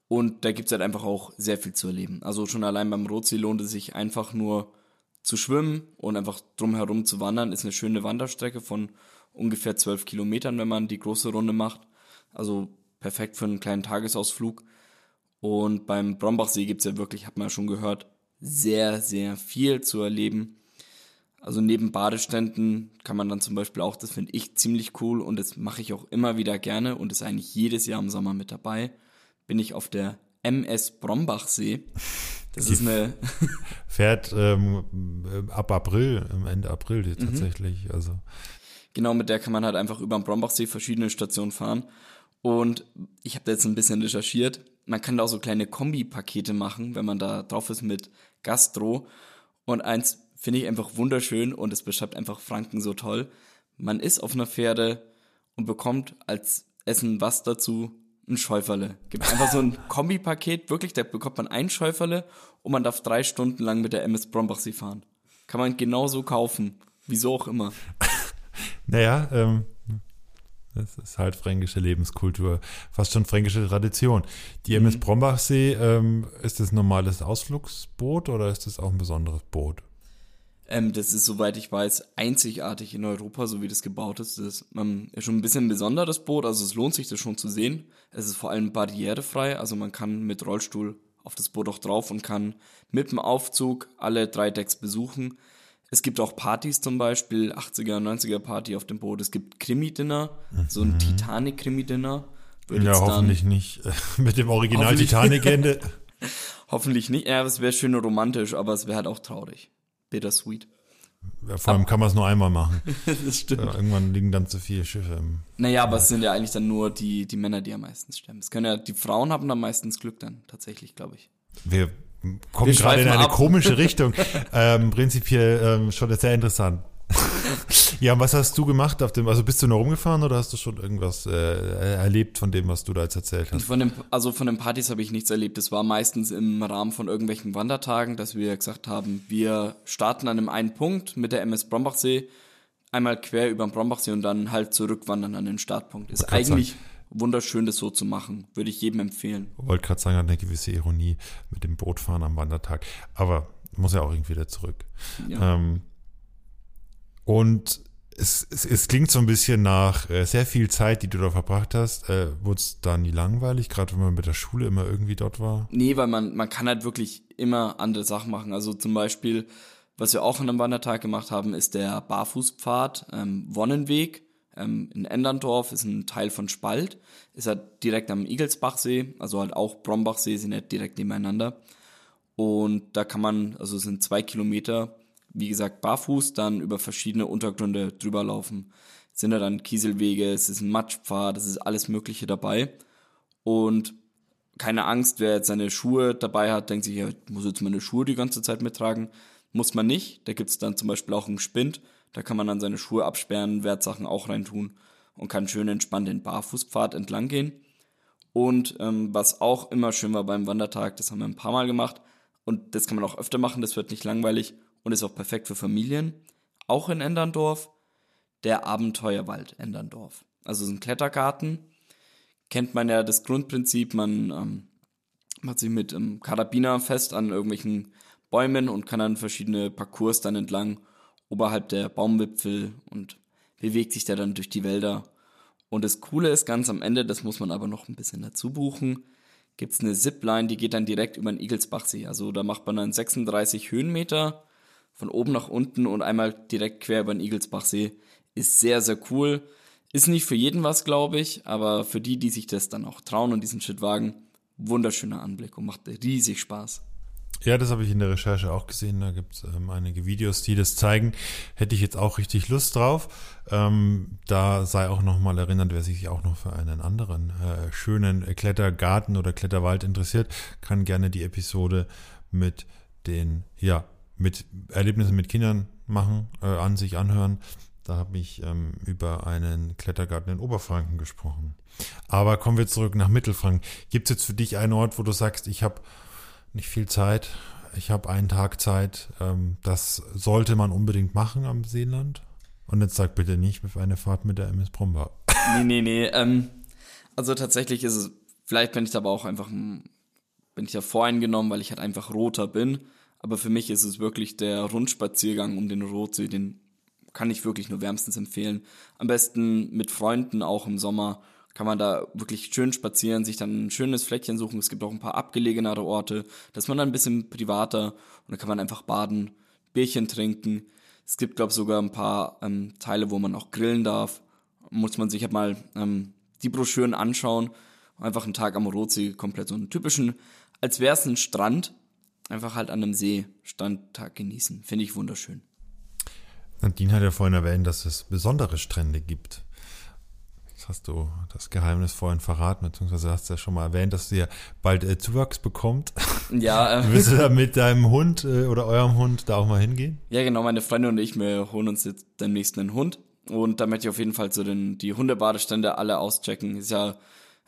Und 0.09 0.45
da 0.45 0.51
gibt's 0.51 0.73
halt 0.73 0.83
einfach 0.83 1.05
auch 1.05 1.33
sehr 1.37 1.59
viel 1.59 1.75
zu 1.75 1.87
erleben. 1.87 2.21
Also 2.25 2.47
schon 2.47 2.65
allein 2.65 2.91
beim 2.91 3.07
Rotsee 3.07 3.37
lohnt 3.37 3.61
es 3.61 3.71
sich 3.71 3.95
einfach 3.95 4.33
nur 4.35 4.73
zu 5.23 5.37
schwimmen 5.37 5.83
und 5.97 6.17
einfach 6.17 6.41
drumherum 6.57 7.05
zu 7.05 7.21
wandern. 7.21 7.53
Ist 7.53 7.63
eine 7.63 7.71
schöne 7.71 8.03
Wanderstrecke 8.03 8.61
von 8.61 8.91
ungefähr 9.33 9.77
zwölf 9.77 10.05
Kilometern, 10.05 10.59
wenn 10.59 10.69
man 10.69 10.89
die 10.89 10.99
große 10.99 11.29
Runde 11.29 11.53
macht. 11.53 11.83
Also 12.33 12.67
perfekt 12.99 13.37
für 13.37 13.45
einen 13.45 13.61
kleinen 13.61 13.85
Tagesausflug. 13.85 14.65
Und 15.39 15.87
beim 15.87 16.19
Brombachsee 16.19 16.67
gibt's 16.67 16.85
ja 16.85 16.97
wirklich, 16.97 17.29
hat 17.29 17.37
man 17.37 17.47
ja 17.47 17.51
schon 17.51 17.69
gehört, 17.69 18.09
sehr, 18.41 19.01
sehr 19.01 19.37
viel 19.37 19.83
zu 19.83 20.03
erleben. 20.03 20.58
Also 21.41 21.61
neben 21.61 21.93
Badeständen 21.93 22.91
kann 23.05 23.17
man 23.17 23.29
dann 23.29 23.41
zum 23.41 23.55
Beispiel 23.55 23.83
auch, 23.83 23.97
das 23.97 24.11
finde 24.11 24.33
ich 24.35 24.57
ziemlich 24.57 25.01
cool 25.01 25.21
und 25.21 25.39
das 25.39 25.57
mache 25.57 25.81
ich 25.81 25.93
auch 25.93 26.05
immer 26.11 26.37
wieder 26.37 26.59
gerne 26.59 26.97
und 26.97 27.13
ist 27.13 27.23
eigentlich 27.23 27.55
jedes 27.55 27.87
Jahr 27.87 28.01
im 28.01 28.11
Sommer 28.11 28.35
mit 28.35 28.51
dabei 28.51 28.93
bin 29.49 29.59
ich 29.59 29.75
auf 29.75 29.89
der 29.89 30.19
MS 30.45 31.01
Brombachsee. 31.01 31.83
Das 32.55 32.67
Die 32.67 32.75
ist 32.75 32.83
eine. 32.83 33.15
fährt 33.89 34.33
ähm, 34.37 35.49
ab 35.51 35.73
April, 35.73 36.25
Ende 36.49 36.71
April 36.71 37.05
mhm. 37.05 37.17
tatsächlich. 37.17 37.87
Mhm. 37.87 37.91
Also. 37.91 38.19
Genau, 38.95 39.15
mit 39.15 39.29
der 39.29 39.41
kann 39.41 39.53
man 39.53 39.65
halt 39.65 39.75
einfach 39.75 40.01
über 40.01 40.17
den 40.17 40.25
Brombachsee 40.25 40.67
verschiedene 40.67 41.11
Stationen 41.11 41.51
fahren. 41.51 41.85
Und 42.43 42.85
ich 43.23 43.35
habe 43.35 43.45
da 43.45 43.53
jetzt 43.53 43.65
ein 43.65 43.75
bisschen 43.75 44.01
recherchiert. 44.01 44.61
Man 44.87 45.01
kann 45.01 45.17
da 45.17 45.25
auch 45.25 45.29
so 45.29 45.41
kleine 45.41 45.67
Kombi-Pakete 45.67 46.53
machen, 46.53 46.95
wenn 46.95 47.05
man 47.05 47.19
da 47.19 47.43
drauf 47.43 47.69
ist 47.71 47.83
mit 47.83 48.11
Gastro. 48.43 49.07
Und 49.65 49.83
eins 49.83 50.19
finde 50.39 50.61
ich 50.61 50.69
einfach 50.69 50.97
wunderschön 50.97 51.53
und 51.53 51.73
es 51.73 51.83
beschreibt 51.83 52.17
einfach 52.17 52.39
Franken 52.41 52.81
so 52.81 52.95
toll. 52.95 53.29
Man 53.77 54.01
ist 54.01 54.21
auf 54.21 54.33
einer 54.33 54.47
Pferde 54.47 55.03
und 55.57 55.67
bekommt 55.67 56.15
als 56.27 56.67
Essen 56.85 57.21
was 57.21 57.43
dazu, 57.43 58.01
ein 58.29 58.37
Schäuferle. 58.37 58.97
Gibt 59.11 59.31
einfach 59.31 59.51
so 59.51 59.59
ein 59.59 59.77
Kombipaket, 59.89 60.71
wirklich, 60.71 60.93
da 60.93 61.03
bekommt 61.03 61.39
man 61.39 61.49
ein 61.49 61.69
Schäuferle 61.69 62.25
und 62.63 62.73
man 62.73 62.85
darf 62.85 63.03
drei 63.03 63.25
Stunden 63.25 63.63
lang 63.63 63.81
mit 63.81 63.93
der 63.93 64.05
MS 64.05 64.31
Brombachsee 64.31 64.73
fahren. 64.73 65.05
Kann 65.49 65.61
man 65.61 65.77
genauso 65.77 66.23
kaufen. 66.23 66.79
Wieso 67.07 67.35
auch 67.35 67.49
immer. 67.49 67.73
naja, 68.87 69.29
ähm, 69.33 69.65
das 70.75 70.99
ist 70.99 71.19
halt 71.19 71.35
fränkische 71.35 71.81
Lebenskultur, 71.81 72.61
fast 72.93 73.13
schon 73.13 73.25
fränkische 73.25 73.67
Tradition. 73.67 74.23
Die 74.67 74.77
MS 74.77 74.97
mhm. 74.97 75.01
Brombachsee, 75.01 75.73
ähm, 75.73 76.27
ist 76.43 76.61
das 76.61 76.71
ein 76.71 76.77
normales 76.77 77.23
Ausflugsboot 77.23 78.29
oder 78.29 78.51
ist 78.51 78.67
das 78.67 78.79
auch 78.79 78.93
ein 78.93 78.99
besonderes 78.99 79.43
Boot? 79.51 79.83
Ähm, 80.71 80.93
das 80.93 81.15
ist, 81.15 81.25
soweit 81.25 81.57
ich 81.57 81.73
weiß, 81.73 82.17
einzigartig 82.17 82.95
in 82.95 83.07
Europa, 83.07 83.47
so 83.47 83.63
wie 83.63 83.69
das 83.69 83.83
gebaut 83.83 84.21
ist. 84.21 84.39
Das 84.39 84.47
ist 84.47 84.65
ähm, 84.77 85.11
schon 85.17 85.39
ein 85.39 85.41
bisschen 85.41 85.65
ein 85.65 85.69
besonderes 85.69 86.25
Boot, 86.25 86.45
also 86.45 86.63
es 86.63 86.75
lohnt 86.75 86.95
sich, 86.95 87.09
das 87.09 87.19
schon 87.19 87.39
zu 87.39 87.49
sehen. 87.49 87.87
Es 88.11 88.27
ist 88.27 88.37
vor 88.37 88.51
allem 88.51 88.73
barrierefrei, 88.73 89.59
also 89.59 89.77
man 89.77 89.93
kann 89.93 90.23
mit 90.23 90.45
Rollstuhl 90.45 91.01
auf 91.25 91.35
das 91.35 91.49
Boot 91.49 91.69
auch 91.71 91.79
drauf 91.79 92.11
und 92.11 92.23
kann 92.23 92.55
mit 92.91 93.13
dem 93.13 93.19
Aufzug 93.19 93.89
alle 93.97 94.29
drei 94.29 94.51
Decks 94.51 94.77
besuchen. 94.77 95.39
Es 95.91 96.03
gibt 96.03 96.21
auch 96.21 96.37
Partys 96.37 96.83
zum 96.83 96.99
Beispiel, 96.99 97.55
80er, 97.55 97.97
90er 97.97 98.39
Party 98.39 98.77
auf 98.77 98.85
dem 98.85 98.99
Boot. 98.99 99.23
Es 99.23 99.31
gibt 99.31 99.59
Krimi-Dinner, 99.59 100.39
so 100.69 100.83
ein 100.83 100.93
mhm. 100.93 100.99
Titanic-Krimi-Dinner. 100.99 102.29
Ja, 102.71 103.01
hoffentlich 103.01 103.43
nicht 103.43 103.81
mit 104.19 104.37
dem 104.37 104.51
Original 104.51 104.95
Titanic-Ende. 104.95 105.81
hoffentlich 106.71 107.09
nicht. 107.09 107.27
Ja, 107.27 107.43
es 107.43 107.61
wäre 107.61 107.73
schön 107.73 107.95
und 107.95 108.05
romantisch, 108.05 108.53
aber 108.53 108.75
es 108.75 108.87
wäre 108.87 108.97
halt 108.97 109.07
auch 109.07 109.21
traurig 109.21 109.71
bittersweet. 110.11 110.69
Ja, 111.49 111.57
vor 111.57 111.75
allem 111.75 111.85
kann 111.87 111.99
man 112.01 112.09
es 112.09 112.15
nur 112.15 112.27
einmal 112.27 112.51
machen. 112.51 112.81
das 113.25 113.41
stimmt. 113.41 113.65
Ja, 113.65 113.75
irgendwann 113.75 114.13
liegen 114.15 114.31
dann 114.31 114.47
zu 114.47 114.59
viele 114.59 114.85
Schiffe 114.85 115.15
im. 115.15 115.41
Naja, 115.57 115.83
aber 115.83 115.97
es 115.97 116.09
sind 116.09 116.23
ja 116.23 116.33
eigentlich 116.33 116.53
dann 116.53 116.69
nur 116.69 116.91
die, 116.91 117.27
die 117.27 117.37
Männer, 117.37 117.61
die 117.61 117.73
am 117.75 117.81
meisten 117.81 118.13
sterben. 118.13 118.39
Es 118.39 118.51
können 118.51 118.67
ja, 118.67 118.77
die 118.77 118.95
Frauen 118.95 119.33
haben 119.33 119.49
dann 119.49 119.59
meistens 119.59 119.99
Glück 119.99 120.21
dann, 120.21 120.43
tatsächlich, 120.47 120.95
glaube 120.95 121.17
ich. 121.17 121.31
Wir 121.65 121.91
kommen 122.53 122.71
Wir 122.71 122.75
gerade 122.75 123.03
in 123.03 123.09
eine 123.09 123.25
ab. 123.25 123.33
komische 123.33 123.77
Richtung. 123.79 124.13
ähm, 124.53 124.91
prinzipiell 124.91 125.81
ähm, 125.81 125.93
schon 125.93 126.15
sehr 126.15 126.35
interessant. 126.35 126.83
ja, 128.01 128.13
und 128.13 128.21
was 128.21 128.35
hast 128.35 128.57
du 128.59 128.67
gemacht 128.67 129.03
auf 129.03 129.13
dem, 129.13 129.29
also 129.29 129.43
bist 129.43 129.63
du 129.63 129.67
nur 129.67 129.79
rumgefahren 129.79 130.23
oder 130.23 130.37
hast 130.37 130.53
du 130.53 130.57
schon 130.57 130.77
irgendwas 130.77 131.27
äh, 131.27 131.95
erlebt 131.97 132.39
von 132.39 132.53
dem, 132.53 132.69
was 132.69 132.85
du 132.85 132.93
da 132.93 133.03
jetzt 133.03 133.17
erzählt 133.17 133.51
hast? 133.53 133.65
Von 133.65 133.81
dem, 133.81 133.93
also 134.11 134.33
von 134.33 134.47
den 134.47 134.59
Partys 134.59 134.91
habe 134.91 135.01
ich 135.01 135.11
nichts 135.11 135.31
erlebt. 135.31 135.57
Es 135.59 135.73
war 135.73 135.83
meistens 135.83 136.31
im 136.31 136.63
Rahmen 136.63 136.93
von 136.93 137.09
irgendwelchen 137.09 137.55
Wandertagen, 137.55 138.17
dass 138.17 138.35
wir 138.35 138.57
gesagt 138.57 138.89
haben, 138.89 139.25
wir 139.29 139.77
starten 139.85 140.29
an 140.29 140.39
einem 140.39 140.49
einen 140.49 140.75
Punkt 140.75 141.17
mit 141.17 141.33
der 141.33 141.41
MS 141.43 141.69
Brombachsee, 141.69 142.29
einmal 142.93 143.21
quer 143.21 143.51
über 143.51 143.67
den 143.67 143.73
Brombachsee 143.73 144.13
und 144.13 144.23
dann 144.23 144.53
halt 144.53 144.75
zurückwandern 144.75 145.35
an 145.35 145.47
den 145.47 145.59
Startpunkt. 145.59 146.11
Ist 146.11 146.33
eigentlich 146.33 146.71
sagen, 146.71 146.81
wunderschön, 147.11 147.67
das 147.67 147.77
so 147.77 147.91
zu 147.91 148.05
machen. 148.05 148.47
Würde 148.55 148.71
ich 148.71 148.81
jedem 148.81 149.01
empfehlen. 149.01 149.51
Wollte 149.57 149.87
gerade 149.87 150.01
sagen, 150.01 150.17
hat 150.17 150.27
eine 150.27 150.37
gewisse 150.37 150.73
Ironie 150.73 151.17
mit 151.51 151.65
dem 151.65 151.77
Bootfahren 151.77 152.23
am 152.23 152.37
Wandertag. 152.37 152.85
Aber 153.15 153.49
muss 153.77 153.95
ja 153.95 154.03
auch 154.03 154.11
irgendwie 154.11 154.33
wieder 154.33 154.49
zurück. 154.49 154.85
Ja. 155.29 155.55
Ähm, 155.55 155.83
und 157.29 157.83
es, 158.17 158.47
es, 158.51 158.65
es 158.65 158.89
klingt 158.89 159.11
so 159.11 159.19
ein 159.19 159.27
bisschen 159.27 159.61
nach 159.61 160.09
äh, 160.09 160.25
sehr 160.25 160.47
viel 160.47 160.71
Zeit, 160.71 161.03
die 161.03 161.09
du 161.09 161.19
da 161.19 161.31
verbracht 161.31 161.75
hast. 161.75 162.09
Äh, 162.09 162.29
Wurde 162.43 162.57
es 162.57 162.81
da 162.81 162.97
nie 162.97 163.11
langweilig, 163.11 163.69
gerade 163.69 163.93
wenn 163.93 164.01
man 164.01 164.15
mit 164.15 164.25
der 164.25 164.33
Schule 164.33 164.67
immer 164.67 164.87
irgendwie 164.87 165.15
dort 165.15 165.39
war? 165.39 165.69
Nee, 165.71 165.99
weil 165.99 166.07
man, 166.07 166.35
man 166.35 166.49
kann 166.49 166.69
halt 166.69 166.85
wirklich 166.85 167.25
immer 167.37 167.81
andere 167.81 168.05
Sachen 168.05 168.31
machen. 168.31 168.55
Also 168.55 168.73
zum 168.73 168.95
Beispiel, 168.95 169.47
was 169.99 170.15
wir 170.15 170.23
auch 170.23 170.41
an 170.41 170.49
einem 170.49 170.59
Wandertag 170.59 171.03
gemacht 171.03 171.31
haben, 171.31 171.53
ist 171.53 171.75
der 171.75 172.01
Barfußpfad 172.01 173.09
ähm, 173.13 173.45
Wonnenweg 173.55 174.23
ähm, 174.57 174.89
in 174.95 175.05
Enderndorf, 175.05 175.73
ist 175.73 175.85
ein 175.85 176.07
Teil 176.07 176.31
von 176.31 176.49
Spalt. 176.49 176.97
Ist 177.35 177.47
halt 177.47 177.85
direkt 177.85 178.11
am 178.11 178.25
Igelsbachsee, 178.25 179.17
also 179.19 179.41
halt 179.41 179.53
auch 179.53 179.83
Brombachsee, 179.83 180.39
sind 180.39 180.51
nicht 180.51 180.73
direkt 180.73 180.97
nebeneinander. 180.97 181.61
Und 182.37 182.97
da 182.97 183.05
kann 183.05 183.21
man, 183.21 183.55
also 183.59 183.77
es 183.77 183.83
sind 183.83 184.03
zwei 184.03 184.23
Kilometer 184.23 184.97
wie 185.31 185.49
gesagt, 185.49 185.81
barfuß 185.81 186.33
dann 186.33 186.61
über 186.61 186.79
verschiedene 186.79 187.27
Untergründe 187.27 187.93
drüber 187.93 188.25
laufen. 188.25 188.73
Es 189.13 189.21
sind 189.21 189.31
da 189.31 189.39
dann 189.39 189.63
Kieselwege, 189.63 190.33
es 190.33 190.49
ist 190.49 190.61
ein 190.61 190.71
Matschpfad, 190.71 191.37
es 191.37 191.47
ist 191.47 191.59
alles 191.59 191.89
Mögliche 191.89 192.27
dabei. 192.27 192.73
Und 193.43 193.95
keine 194.59 194.85
Angst, 194.85 195.21
wer 195.21 195.35
jetzt 195.35 195.49
seine 195.49 195.71
Schuhe 195.71 196.15
dabei 196.15 196.53
hat, 196.53 196.71
denkt 196.71 196.85
sich, 196.85 196.97
ja, 196.97 197.09
ich 197.09 197.17
muss 197.31 197.45
jetzt 197.45 197.63
meine 197.63 197.81
Schuhe 197.81 198.05
die 198.05 198.15
ganze 198.15 198.43
Zeit 198.43 198.63
mittragen. 198.63 199.11
Muss 199.53 199.75
man 199.75 199.87
nicht. 199.87 200.27
Da 200.29 200.35
gibt 200.35 200.51
es 200.51 200.59
dann 200.59 200.77
zum 200.77 200.89
Beispiel 200.89 201.15
auch 201.15 201.29
einen 201.29 201.39
Spind. 201.39 201.81
Da 202.13 202.23
kann 202.23 202.37
man 202.37 202.47
dann 202.47 202.61
seine 202.61 202.79
Schuhe 202.79 203.05
absperren, 203.05 203.65
Wertsachen 203.65 204.07
auch 204.07 204.29
reintun 204.29 204.77
und 205.15 205.29
kann 205.29 205.49
schön 205.49 205.69
entspannt 205.69 206.09
den 206.09 206.23
Barfußpfad 206.23 206.95
entlang 206.95 207.29
gehen. 207.29 207.53
Und 208.33 208.77
ähm, 208.79 209.13
was 209.13 209.41
auch 209.41 209.71
immer 209.71 209.93
schön 209.93 210.15
war 210.15 210.25
beim 210.25 210.47
Wandertag, 210.47 210.97
das 210.97 211.11
haben 211.11 211.19
wir 211.19 211.25
ein 211.25 211.37
paar 211.37 211.53
Mal 211.53 211.67
gemacht 211.67 212.01
und 212.45 212.75
das 212.75 212.87
kann 212.87 212.97
man 212.97 213.05
auch 213.05 213.19
öfter 213.19 213.39
machen, 213.39 213.63
das 213.63 213.77
wird 213.77 213.91
nicht 213.91 214.05
langweilig 214.05 214.55
und 214.89 214.93
ist 214.93 215.03
auch 215.03 215.15
perfekt 215.15 215.49
für 215.49 215.55
Familien. 215.55 216.15
Auch 216.67 216.89
in 216.89 217.03
Enderndorf, 217.03 217.69
der 218.43 218.67
Abenteuerwald 218.67 219.55
Enderndorf. 219.59 220.25
Also 220.45 220.65
ist 220.65 220.71
ein 220.71 220.81
Klettergarten. 220.81 221.59
Kennt 222.49 222.73
man 222.73 222.89
ja 222.89 223.03
das 223.03 223.23
Grundprinzip, 223.23 223.93
man 223.93 224.31
ähm, 224.31 224.69
macht 225.43 225.59
sich 225.59 225.69
mit 225.69 225.93
ähm, 225.93 226.21
Karabiner 226.21 226.81
fest 226.81 227.13
an 227.13 227.29
irgendwelchen 227.29 227.93
Bäumen 228.31 228.71
und 228.71 228.87
kann 228.87 228.99
dann 229.01 229.19
verschiedene 229.19 229.71
Parcours 229.71 230.23
dann 230.23 230.37
entlang 230.37 230.81
oberhalb 231.29 231.69
der 231.69 231.91
Baumwipfel 231.91 232.73
und 232.87 233.19
bewegt 233.61 233.93
sich 233.93 234.07
da 234.07 234.17
dann 234.17 234.33
durch 234.33 234.49
die 234.49 234.65
Wälder. 234.65 235.05
Und 235.69 235.85
das 235.85 236.01
Coole 236.01 236.31
ist 236.31 236.47
ganz 236.47 236.71
am 236.71 236.81
Ende, 236.81 237.05
das 237.05 237.25
muss 237.25 237.41
man 237.41 237.51
aber 237.51 237.69
noch 237.69 237.91
ein 237.91 237.95
bisschen 237.95 238.23
dazu 238.23 238.55
buchen, 238.55 239.05
gibt 239.59 239.75
es 239.75 239.81
eine 239.81 239.93
Zipline, 239.93 240.49
die 240.49 240.57
geht 240.57 240.73
dann 240.73 240.87
direkt 240.87 241.19
über 241.19 241.31
den 241.31 241.41
Igelsbachsee. 241.41 242.07
Also 242.07 242.33
da 242.33 242.43
macht 242.43 242.65
man 242.65 242.77
dann 242.77 242.95
36 242.95 243.71
Höhenmeter 243.71 244.45
von 244.99 245.09
oben 245.09 245.31
nach 245.31 245.49
unten 245.49 245.87
und 245.87 246.03
einmal 246.03 246.35
direkt 246.51 246.83
quer 246.83 247.03
über 247.03 247.15
den 247.15 247.21
Igelsbachsee. 247.21 247.93
Ist 248.35 248.59
sehr, 248.59 248.81
sehr 248.83 248.99
cool. 249.11 249.43
Ist 249.93 250.09
nicht 250.09 250.25
für 250.25 250.35
jeden 250.35 250.65
was, 250.65 250.85
glaube 250.85 251.21
ich, 251.21 251.47
aber 251.47 251.85
für 251.85 252.01
die, 252.01 252.19
die 252.19 252.31
sich 252.31 252.49
das 252.49 252.69
dann 252.69 252.85
auch 252.85 253.01
trauen 253.01 253.33
und 253.33 253.41
diesen 253.41 253.61
Schritt 253.61 253.81
wagen, 253.81 254.15
wunderschöner 254.57 255.23
Anblick 255.23 255.57
und 255.57 255.67
macht 255.67 255.83
riesig 255.87 256.41
Spaß. 256.41 256.83
Ja, 257.45 257.57
das 257.57 257.71
habe 257.71 257.85
ich 257.85 257.91
in 257.93 258.01
der 258.01 258.11
Recherche 258.11 258.53
auch 258.53 258.67
gesehen. 258.67 259.01
Da 259.01 259.13
gibt 259.13 259.35
es 259.35 259.45
ähm, 259.45 259.71
einige 259.71 260.05
Videos, 260.05 260.43
die 260.43 260.57
das 260.57 260.75
zeigen. 260.75 261.13
Hätte 261.55 261.77
ich 261.77 261.81
jetzt 261.81 261.97
auch 261.97 262.19
richtig 262.19 262.49
Lust 262.49 262.75
drauf. 262.75 263.45
Ähm, 263.49 264.19
da 264.27 264.67
sei 264.67 264.89
auch 264.89 265.03
nochmal 265.03 265.39
erinnert, 265.39 265.73
wer 265.73 265.83
sich 265.83 266.09
auch 266.09 266.25
noch 266.25 266.37
für 266.37 266.53
einen 266.53 266.81
anderen 266.81 267.31
äh, 267.31 267.73
schönen 267.73 268.27
Klettergarten 268.35 269.17
oder 269.17 269.33
Kletterwald 269.33 269.85
interessiert, 269.85 270.35
kann 270.61 270.85
gerne 270.85 271.11
die 271.11 271.23
Episode 271.23 271.87
mit 272.33 272.67
den, 273.07 273.45
ja, 273.61 273.85
mit 274.19 274.45
Erlebnissen 274.71 275.17
mit 275.17 275.29
Kindern 275.29 275.69
machen, 275.87 276.29
äh, 276.43 276.47
an 276.47 276.77
sich 276.77 276.97
anhören. 276.97 277.39
Da 277.85 277.97
habe 277.97 278.19
ich 278.19 278.43
ähm, 278.43 278.75
über 278.85 279.27
einen 279.27 279.77
Klettergarten 279.77 280.33
in 280.33 280.41
Oberfranken 280.41 280.99
gesprochen. 280.99 281.55
Aber 282.09 282.37
kommen 282.37 282.59
wir 282.59 282.67
zurück 282.67 282.95
nach 282.95 283.09
Mittelfranken. 283.09 283.63
Gibt 283.91 284.11
es 284.11 284.17
jetzt 284.17 284.25
für 284.25 284.35
dich 284.35 284.59
einen 284.59 284.73
Ort, 284.73 284.99
wo 284.99 285.03
du 285.03 285.13
sagst, 285.13 285.47
ich 285.47 285.63
habe 285.63 285.81
nicht 286.53 286.69
viel 286.69 286.87
Zeit. 286.87 287.31
Ich 287.77 287.91
habe 287.91 288.09
einen 288.09 288.29
Tag 288.29 288.61
Zeit. 288.61 289.09
Ähm, 289.21 289.57
das 289.63 290.03
sollte 290.15 290.57
man 290.57 290.73
unbedingt 290.73 291.15
machen 291.15 291.45
am 291.45 291.65
Seenland. 291.65 292.23
Und 292.67 292.83
jetzt 292.83 292.97
sag 292.97 293.15
bitte 293.15 293.39
nicht 293.39 293.63
eine 293.77 293.97
Fahrt 293.97 294.25
mit 294.25 294.39
der 294.39 294.49
MS 294.49 294.71
Bromba. 294.71 295.11
Nee, 295.57 295.65
nee, 295.65 295.81
nee. 295.81 296.07
Ähm, 296.07 296.51
also 297.17 297.35
tatsächlich 297.35 297.85
ist 297.85 297.97
es, 297.97 298.11
vielleicht 298.45 298.73
bin 298.73 298.85
ich 298.85 298.95
aber 298.95 299.09
auch 299.09 299.25
einfach, 299.25 299.49
bin 299.49 299.91
ich 300.59 300.73
da 300.73 300.83
voreingenommen, 300.83 301.51
weil 301.51 301.63
ich 301.63 301.71
halt 301.71 301.81
einfach 301.81 302.13
roter 302.13 302.47
bin. 302.47 302.81
Aber 303.19 303.37
für 303.37 303.51
mich 303.51 303.71
ist 303.71 303.85
es 303.85 303.99
wirklich 303.99 304.37
der 304.37 304.63
Rundspaziergang 304.63 305.59
um 305.59 305.69
den 305.69 305.83
Rotsee, 305.83 306.29
den 306.29 306.61
kann 307.13 307.31
ich 307.31 307.45
wirklich 307.45 307.69
nur 307.69 307.81
wärmstens 307.81 308.17
empfehlen. 308.17 308.65
Am 308.99 309.09
besten 309.09 309.75
mit 309.75 309.91
Freunden 309.91 310.43
auch 310.43 310.67
im 310.67 310.79
Sommer 310.79 311.21
kann 311.55 311.67
man 311.67 311.79
da 311.79 312.07
wirklich 312.15 312.55
schön 312.55 312.73
spazieren, 312.73 313.25
sich 313.25 313.37
dann 313.37 313.67
ein 313.67 313.71
schönes 313.71 314.05
Fleckchen 314.05 314.39
suchen. 314.39 314.61
Es 314.61 314.69
gibt 314.69 314.85
auch 314.85 314.93
ein 314.93 315.01
paar 315.01 315.17
abgelegenere 315.17 315.83
Orte, 315.83 316.25
dass 316.53 316.69
man 316.69 316.79
dann 316.79 316.91
ein 316.91 316.93
bisschen 316.93 317.31
privater 317.31 317.95
und 317.95 318.29
dann 318.29 318.39
kann 318.39 318.49
man 318.49 318.61
einfach 318.61 318.83
baden, 318.83 319.33
Bierchen 319.73 320.07
trinken. 320.07 320.67
Es 321.05 321.17
gibt, 321.17 321.37
glaube 321.37 321.51
ich, 321.51 321.57
sogar 321.57 321.83
ein 321.83 321.91
paar 321.91 322.39
ähm, 322.43 322.75
Teile, 322.79 323.11
wo 323.11 323.19
man 323.19 323.35
auch 323.35 323.51
grillen 323.51 323.83
darf. 323.83 324.23
Muss 324.71 324.99
man 324.99 325.11
sich 325.11 325.23
halt 325.23 325.33
mal 325.33 325.57
ähm, 325.75 326.13
die 326.43 326.49
Broschüren 326.51 326.95
anschauen. 326.95 327.51
Einfach 327.99 328.25
einen 328.25 328.35
Tag 328.35 328.55
am 328.55 328.67
Rotsee, 328.67 329.15
komplett 329.15 329.49
so 329.49 329.57
einen 329.57 329.71
typischen, 329.71 330.15
als 330.61 330.79
wäre 330.79 330.95
es 330.95 331.07
ein 331.07 331.17
Strand, 331.17 331.75
einfach 332.29 332.55
halt 332.55 332.71
an 332.71 332.83
einem 332.83 332.95
See 332.95 333.27
Strandtag 333.43 334.15
genießen. 334.15 334.63
Finde 334.63 334.85
ich 334.85 334.95
wunderschön. 334.95 335.43
Nadine 336.61 336.93
hat 336.93 337.03
ja 337.03 337.11
vorhin 337.11 337.35
erwähnt, 337.35 337.67
dass 337.67 337.87
es 337.87 338.05
besondere 338.05 338.59
Strände 338.59 339.01
gibt 339.01 339.45
hast 340.69 340.87
du 340.87 341.09
das 341.33 341.51
Geheimnis 341.51 341.93
vorhin 341.93 342.21
verraten, 342.21 342.67
beziehungsweise 342.67 343.11
hast 343.11 343.29
du 343.29 343.35
ja 343.35 343.39
schon 343.39 343.55
mal 343.55 343.65
erwähnt, 343.65 343.93
dass 343.93 344.13
ihr 344.13 344.29
bald 344.63 344.85
äh, 344.85 344.99
Zuwachs 344.99 345.39
bekommt. 345.39 345.93
Ja. 346.31 346.83
Äh, 346.83 346.93
Willst 346.93 347.11
du 347.11 347.17
da 347.17 347.31
mit 347.31 347.57
deinem 347.57 347.89
Hund 347.89 348.23
äh, 348.23 348.45
oder 348.45 348.67
eurem 348.67 348.99
Hund 348.99 349.31
da 349.31 349.37
auch 349.37 349.47
mal 349.47 349.59
hingehen? 349.59 349.97
Ja, 350.11 350.23
genau. 350.23 350.43
Meine 350.43 350.61
Freundin 350.61 350.91
und 350.91 350.99
ich, 350.99 351.19
wir 351.19 351.53
holen 351.53 351.69
uns 351.69 351.85
jetzt 351.85 352.05
demnächst 352.21 352.59
einen 352.59 352.75
Hund. 352.75 352.99
Und 353.31 353.61
da 353.61 353.67
möchte 353.67 353.87
ich 353.87 353.89
auf 353.89 353.99
jeden 353.99 354.13
Fall 354.13 354.31
so 354.31 354.45
den, 354.45 354.77
die 354.77 354.93
Hundebadestände 354.93 355.79
alle 355.79 355.97
auschecken. 355.97 356.57
Ist 356.57 356.71
ja, 356.71 356.97